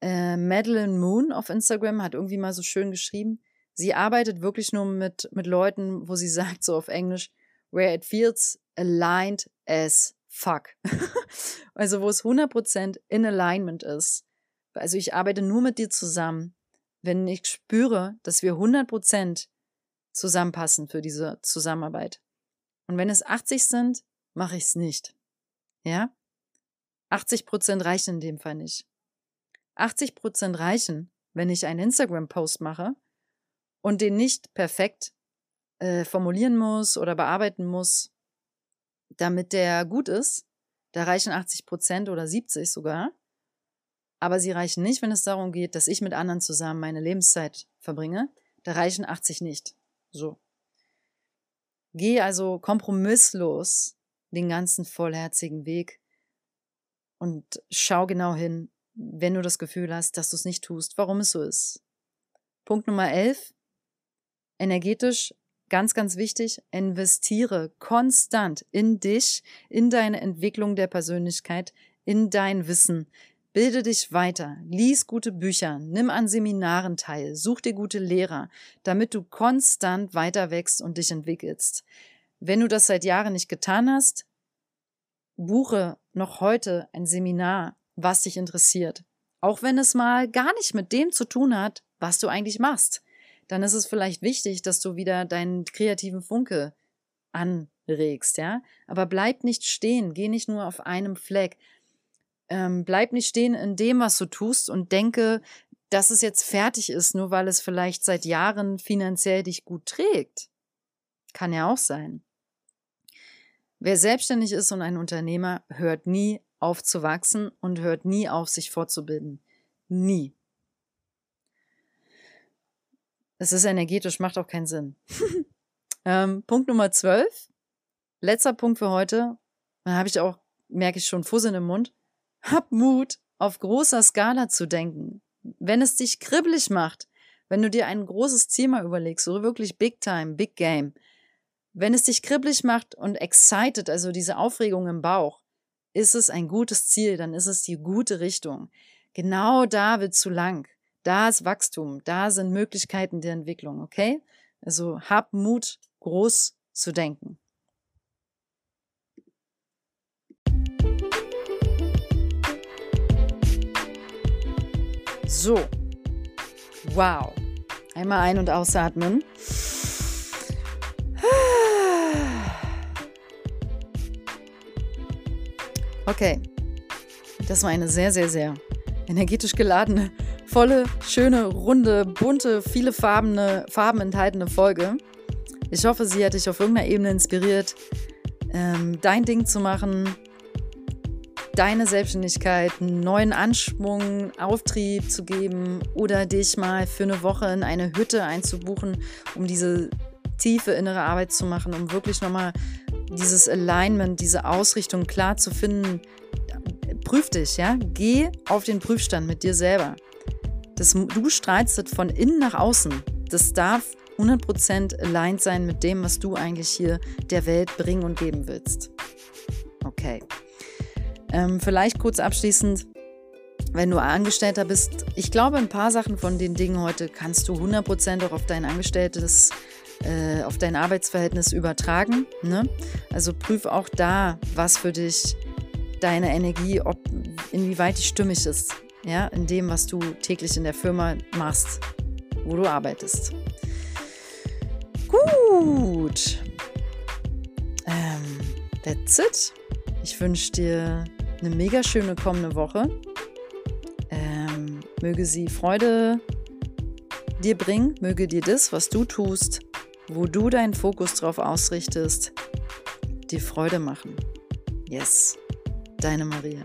Äh, 0.00 0.36
Madeline 0.36 0.96
Moon 0.96 1.32
auf 1.32 1.50
Instagram 1.50 2.02
hat 2.02 2.14
irgendwie 2.14 2.38
mal 2.38 2.52
so 2.52 2.62
schön 2.62 2.92
geschrieben, 2.92 3.42
sie 3.74 3.94
arbeitet 3.94 4.42
wirklich 4.42 4.72
nur 4.72 4.84
mit, 4.84 5.28
mit 5.32 5.48
Leuten, 5.48 6.06
wo 6.06 6.14
sie 6.14 6.28
sagt, 6.40 6.62
so 6.62 6.76
auf 6.76 6.86
Englisch, 6.86 7.32
where 7.76 7.92
it 7.92 8.06
feels 8.06 8.58
aligned 8.76 9.44
as 9.66 10.14
fuck. 10.28 10.70
also 11.74 12.00
wo 12.00 12.08
es 12.08 12.24
100% 12.24 12.96
in 13.08 13.26
Alignment 13.26 13.82
ist. 13.82 14.24
Also 14.72 14.96
ich 14.96 15.12
arbeite 15.12 15.42
nur 15.42 15.60
mit 15.60 15.78
dir 15.78 15.90
zusammen, 15.90 16.54
wenn 17.02 17.28
ich 17.28 17.46
spüre, 17.46 18.16
dass 18.22 18.42
wir 18.42 18.54
100% 18.54 19.48
zusammenpassen 20.12 20.88
für 20.88 21.02
diese 21.02 21.38
Zusammenarbeit. 21.42 22.20
Und 22.86 22.96
wenn 22.96 23.10
es 23.10 23.24
80 23.24 23.66
sind, 23.66 24.04
mache 24.34 24.56
ich 24.56 24.64
es 24.64 24.74
nicht. 24.74 25.14
Ja? 25.84 26.14
80% 27.10 27.84
reichen 27.84 28.14
in 28.16 28.20
dem 28.20 28.38
Fall 28.38 28.54
nicht. 28.54 28.86
80% 29.76 30.58
reichen, 30.58 31.10
wenn 31.34 31.50
ich 31.50 31.66
einen 31.66 31.80
Instagram-Post 31.80 32.62
mache 32.62 32.94
und 33.82 34.00
den 34.00 34.16
nicht 34.16 34.54
perfekt 34.54 35.12
äh, 35.78 36.04
formulieren 36.04 36.56
muss 36.56 36.96
oder 36.96 37.14
bearbeiten 37.14 37.66
muss, 37.66 38.12
damit 39.16 39.52
der 39.52 39.84
gut 39.84 40.08
ist. 40.08 40.46
Da 40.92 41.04
reichen 41.04 41.32
80% 41.32 42.10
oder 42.10 42.26
70 42.26 42.70
sogar. 42.70 43.12
Aber 44.18 44.40
sie 44.40 44.52
reichen 44.52 44.82
nicht, 44.82 45.02
wenn 45.02 45.12
es 45.12 45.24
darum 45.24 45.52
geht, 45.52 45.74
dass 45.74 45.88
ich 45.88 46.00
mit 46.00 46.14
anderen 46.14 46.40
zusammen 46.40 46.80
meine 46.80 47.00
Lebenszeit 47.00 47.66
verbringe. 47.78 48.30
Da 48.62 48.72
reichen 48.72 49.04
80 49.04 49.42
nicht. 49.42 49.74
So. 50.10 50.40
Geh 51.92 52.20
also 52.20 52.58
kompromisslos 52.58 53.96
den 54.30 54.48
ganzen 54.48 54.84
vollherzigen 54.84 55.66
Weg 55.66 56.00
und 57.18 57.62
schau 57.70 58.06
genau 58.06 58.34
hin, 58.34 58.70
wenn 58.94 59.34
du 59.34 59.42
das 59.42 59.58
Gefühl 59.58 59.94
hast, 59.94 60.16
dass 60.16 60.30
du 60.30 60.36
es 60.36 60.44
nicht 60.44 60.64
tust, 60.64 60.98
warum 60.98 61.20
es 61.20 61.30
so 61.30 61.42
ist. 61.42 61.82
Punkt 62.64 62.86
Nummer 62.86 63.10
11. 63.10 63.54
Energetisch, 64.58 65.34
ganz, 65.68 65.94
ganz 65.94 66.16
wichtig, 66.16 66.62
investiere 66.70 67.72
konstant 67.78 68.64
in 68.70 69.00
dich, 69.00 69.42
in 69.68 69.90
deine 69.90 70.20
Entwicklung 70.20 70.76
der 70.76 70.86
Persönlichkeit, 70.86 71.72
in 72.04 72.30
dein 72.30 72.68
Wissen. 72.68 73.06
Bilde 73.52 73.82
dich 73.82 74.12
weiter, 74.12 74.58
lies 74.68 75.06
gute 75.06 75.32
Bücher, 75.32 75.78
nimm 75.78 76.10
an 76.10 76.28
Seminaren 76.28 76.96
teil, 76.96 77.34
such 77.36 77.62
dir 77.62 77.72
gute 77.72 77.98
Lehrer, 77.98 78.50
damit 78.82 79.14
du 79.14 79.22
konstant 79.22 80.14
weiter 80.14 80.50
wächst 80.50 80.82
und 80.82 80.98
dich 80.98 81.10
entwickelst. 81.10 81.82
Wenn 82.38 82.60
du 82.60 82.68
das 82.68 82.86
seit 82.86 83.02
Jahren 83.04 83.32
nicht 83.32 83.48
getan 83.48 83.90
hast, 83.90 84.26
buche 85.36 85.96
noch 86.12 86.40
heute 86.40 86.88
ein 86.92 87.06
Seminar, 87.06 87.76
was 87.94 88.22
dich 88.22 88.36
interessiert. 88.36 89.04
Auch 89.40 89.62
wenn 89.62 89.78
es 89.78 89.94
mal 89.94 90.28
gar 90.28 90.52
nicht 90.54 90.74
mit 90.74 90.92
dem 90.92 91.12
zu 91.12 91.24
tun 91.24 91.58
hat, 91.58 91.82
was 91.98 92.18
du 92.18 92.28
eigentlich 92.28 92.58
machst. 92.58 93.02
Dann 93.48 93.62
ist 93.62 93.74
es 93.74 93.86
vielleicht 93.86 94.22
wichtig, 94.22 94.62
dass 94.62 94.80
du 94.80 94.96
wieder 94.96 95.24
deinen 95.24 95.64
kreativen 95.64 96.22
Funke 96.22 96.74
anregst, 97.32 98.38
ja. 98.38 98.62
Aber 98.86 99.06
bleib 99.06 99.44
nicht 99.44 99.64
stehen, 99.64 100.14
geh 100.14 100.28
nicht 100.28 100.48
nur 100.48 100.64
auf 100.66 100.80
einem 100.80 101.16
Fleck. 101.16 101.56
Ähm, 102.48 102.84
bleib 102.84 103.12
nicht 103.12 103.28
stehen 103.28 103.54
in 103.54 103.76
dem, 103.76 104.00
was 104.00 104.18
du 104.18 104.26
tust 104.26 104.70
und 104.70 104.92
denke, 104.92 105.42
dass 105.90 106.10
es 106.10 106.20
jetzt 106.20 106.42
fertig 106.42 106.90
ist, 106.90 107.14
nur 107.14 107.30
weil 107.30 107.48
es 107.48 107.60
vielleicht 107.60 108.04
seit 108.04 108.24
Jahren 108.24 108.78
finanziell 108.78 109.42
dich 109.42 109.64
gut 109.64 109.86
trägt. 109.86 110.48
Kann 111.32 111.52
ja 111.52 111.70
auch 111.70 111.78
sein. 111.78 112.22
Wer 113.78 113.96
selbstständig 113.96 114.52
ist 114.52 114.72
und 114.72 114.82
ein 114.82 114.96
Unternehmer, 114.96 115.62
hört 115.68 116.06
nie 116.06 116.40
auf 116.58 116.82
zu 116.82 117.02
wachsen 117.02 117.50
und 117.60 117.80
hört 117.80 118.04
nie 118.04 118.28
auf, 118.28 118.48
sich 118.48 118.70
fortzubilden. 118.70 119.40
Nie. 119.88 120.35
Es 123.38 123.52
ist 123.52 123.64
energetisch, 123.64 124.18
macht 124.18 124.38
auch 124.38 124.46
keinen 124.46 124.66
Sinn. 124.66 124.96
ähm, 126.04 126.42
Punkt 126.46 126.68
Nummer 126.68 126.90
12. 126.90 127.48
Letzter 128.20 128.54
Punkt 128.54 128.78
für 128.78 128.90
heute. 128.90 129.36
Da 129.84 129.92
habe 129.92 130.08
ich 130.08 130.18
auch, 130.18 130.38
merke 130.68 130.98
ich 130.98 131.06
schon, 131.06 131.24
Fusseln 131.24 131.54
im 131.54 131.64
Mund. 131.64 131.92
Hab 132.42 132.72
Mut, 132.72 133.18
auf 133.38 133.58
großer 133.58 134.02
Skala 134.02 134.48
zu 134.48 134.66
denken. 134.66 135.20
Wenn 135.42 135.82
es 135.82 135.96
dich 135.96 136.18
kribbelig 136.18 136.70
macht, 136.70 137.08
wenn 137.48 137.62
du 137.62 137.70
dir 137.70 137.86
ein 137.86 138.06
großes 138.06 138.48
Ziel 138.48 138.68
mal 138.68 138.84
überlegst, 138.84 139.24
so 139.24 139.42
wirklich 139.42 139.78
Big 139.78 140.00
Time, 140.00 140.34
Big 140.34 140.56
Game, 140.56 140.94
wenn 141.72 141.94
es 141.94 142.04
dich 142.04 142.22
kribbelig 142.22 142.64
macht 142.64 142.94
und 142.94 143.16
excited, 143.16 143.90
also 143.90 144.10
diese 144.10 144.38
Aufregung 144.38 144.88
im 144.88 145.02
Bauch, 145.02 145.42
ist 145.92 146.14
es 146.14 146.30
ein 146.30 146.48
gutes 146.48 146.88
Ziel, 146.88 147.16
dann 147.16 147.34
ist 147.34 147.46
es 147.46 147.62
die 147.62 147.76
gute 147.76 148.20
Richtung. 148.20 148.70
Genau 149.12 149.66
da 149.66 150.00
wird 150.00 150.14
zu 150.14 150.30
lang. 150.30 150.66
Da 151.06 151.28
ist 151.28 151.44
Wachstum, 151.44 152.02
da 152.02 152.32
sind 152.32 152.50
Möglichkeiten 152.50 153.20
der 153.20 153.34
Entwicklung, 153.34 153.80
okay? 153.80 154.20
Also 154.60 154.98
hab 155.02 155.32
Mut, 155.32 155.78
groß 156.00 156.56
zu 156.72 156.92
denken. 156.92 157.38
So. 165.28 165.60
Wow. 166.94 167.32
Einmal 167.94 168.22
ein- 168.22 168.38
und 168.38 168.50
ausatmen. 168.50 169.22
Okay. 176.06 176.42
Das 177.46 177.62
war 177.62 177.70
eine 177.70 177.86
sehr, 177.86 178.10
sehr, 178.10 178.28
sehr 178.28 178.54
energetisch 179.06 179.52
geladene, 179.52 180.10
volle, 180.56 180.84
schöne, 181.06 181.44
runde, 181.44 182.06
bunte, 182.06 182.62
viele 182.62 182.94
farbene, 182.94 183.66
Farben 183.68 184.00
enthaltene 184.00 184.46
Folge. 184.46 184.96
Ich 185.70 185.84
hoffe, 185.84 186.06
sie 186.06 186.24
hat 186.24 186.32
dich 186.32 186.48
auf 186.48 186.60
irgendeiner 186.60 186.88
Ebene 186.88 187.10
inspiriert, 187.10 187.74
ähm, 188.54 188.98
dein 189.02 189.26
Ding 189.26 189.44
zu 189.44 189.60
machen, 189.60 190.08
deine 191.56 191.86
Selbstständigkeit 191.86 192.72
einen 192.80 193.00
neuen 193.00 193.34
Anschwung, 193.34 194.30
Auftrieb 194.38 195.10
zu 195.10 195.26
geben 195.26 195.80
oder 195.92 196.24
dich 196.24 196.56
mal 196.56 196.86
für 196.86 197.02
eine 197.02 197.22
Woche 197.22 197.52
in 197.52 197.62
eine 197.62 197.92
Hütte 197.94 198.22
einzubuchen, 198.22 199.02
um 199.34 199.46
diese 199.46 199.90
tiefe 200.38 200.70
innere 200.70 201.00
Arbeit 201.00 201.32
zu 201.32 201.44
machen, 201.44 201.74
um 201.74 201.92
wirklich 201.92 202.22
nochmal 202.22 202.54
dieses 203.10 203.46
Alignment, 203.46 204.20
diese 204.20 204.46
Ausrichtung 204.46 205.06
klar 205.06 205.36
zu 205.36 205.50
finden. 205.50 206.00
Prüf 207.04 207.28
dich, 207.28 207.58
ja? 207.58 207.76
Geh 207.92 208.30
auf 208.48 208.64
den 208.64 208.78
Prüfstand 208.78 209.26
mit 209.26 209.42
dir 209.42 209.52
selber. 209.52 209.96
Das, 210.76 210.92
du 210.92 211.30
strahlst 211.30 211.78
das 211.78 211.90
von 211.90 212.10
innen 212.10 212.38
nach 212.38 212.54
außen. 212.54 213.02
Das 213.28 213.52
darf 213.52 213.82
100% 214.18 215.00
aligned 215.00 215.42
sein 215.42 215.66
mit 215.66 215.82
dem, 215.82 216.02
was 216.02 216.18
du 216.18 216.34
eigentlich 216.34 216.68
hier 216.68 217.00
der 217.30 217.46
Welt 217.46 217.76
bringen 217.76 218.04
und 218.04 218.18
geben 218.18 218.46
willst. 218.46 218.90
Okay. 219.84 220.20
Ähm, 221.32 221.60
vielleicht 221.60 221.98
kurz 221.98 222.18
abschließend, 222.18 222.86
wenn 223.72 223.90
du 223.90 223.98
Angestellter 223.98 224.64
bist, 224.64 225.04
ich 225.16 225.30
glaube, 225.30 225.58
ein 225.58 225.68
paar 225.68 225.90
Sachen 225.90 226.18
von 226.18 226.38
den 226.38 226.54
Dingen 226.54 226.80
heute 226.80 227.08
kannst 227.08 227.48
du 227.48 227.54
100% 227.54 228.24
auch 228.24 228.32
auf 228.32 228.46
dein 228.46 228.64
Angestelltes, 228.64 229.50
äh, 230.04 230.42
auf 230.42 230.58
dein 230.58 230.76
Arbeitsverhältnis 230.76 231.52
übertragen. 231.52 232.26
Ne? 232.42 232.68
Also 233.12 233.32
prüf 233.32 233.66
auch 233.66 233.88
da, 233.88 234.38
was 234.54 234.78
für 234.78 234.92
dich 234.92 235.36
deine 236.00 236.34
Energie, 236.34 236.80
ob, 236.80 236.98
inwieweit 237.52 237.98
die 237.98 238.02
stimmig 238.02 238.46
ist, 238.46 238.74
ja, 239.06 239.28
in 239.28 239.46
dem, 239.46 239.68
was 239.68 239.86
du 239.86 240.00
täglich 240.20 240.56
in 240.56 240.64
der 240.64 240.74
Firma 240.74 241.14
machst, 241.36 241.80
wo 242.44 242.56
du 242.56 242.66
arbeitest. 242.66 243.32
Gut. 245.06 246.42
Ähm, 247.86 248.40
that's 248.82 249.18
it. 249.18 249.54
Ich 250.02 250.20
wünsche 250.20 250.50
dir 250.52 251.04
eine 251.40 251.54
mega 251.54 251.82
schöne 251.82 252.16
kommende 252.16 252.54
Woche. 252.56 252.90
Ähm, 254.10 254.80
möge 255.00 255.24
sie 255.24 255.46
Freude 255.48 256.20
dir 257.42 257.56
bringen, 257.56 257.94
möge 258.00 258.26
dir 258.26 258.40
das, 258.40 258.72
was 258.72 258.88
du 258.88 259.04
tust, 259.04 259.60
wo 260.08 260.26
du 260.26 260.50
deinen 260.50 260.74
Fokus 260.74 261.14
drauf 261.14 261.38
ausrichtest, 261.38 262.32
dir 263.30 263.40
Freude 263.40 263.78
machen. 263.78 264.16
Yes, 264.88 265.36
deine 265.98 266.24
Maria. 266.24 266.64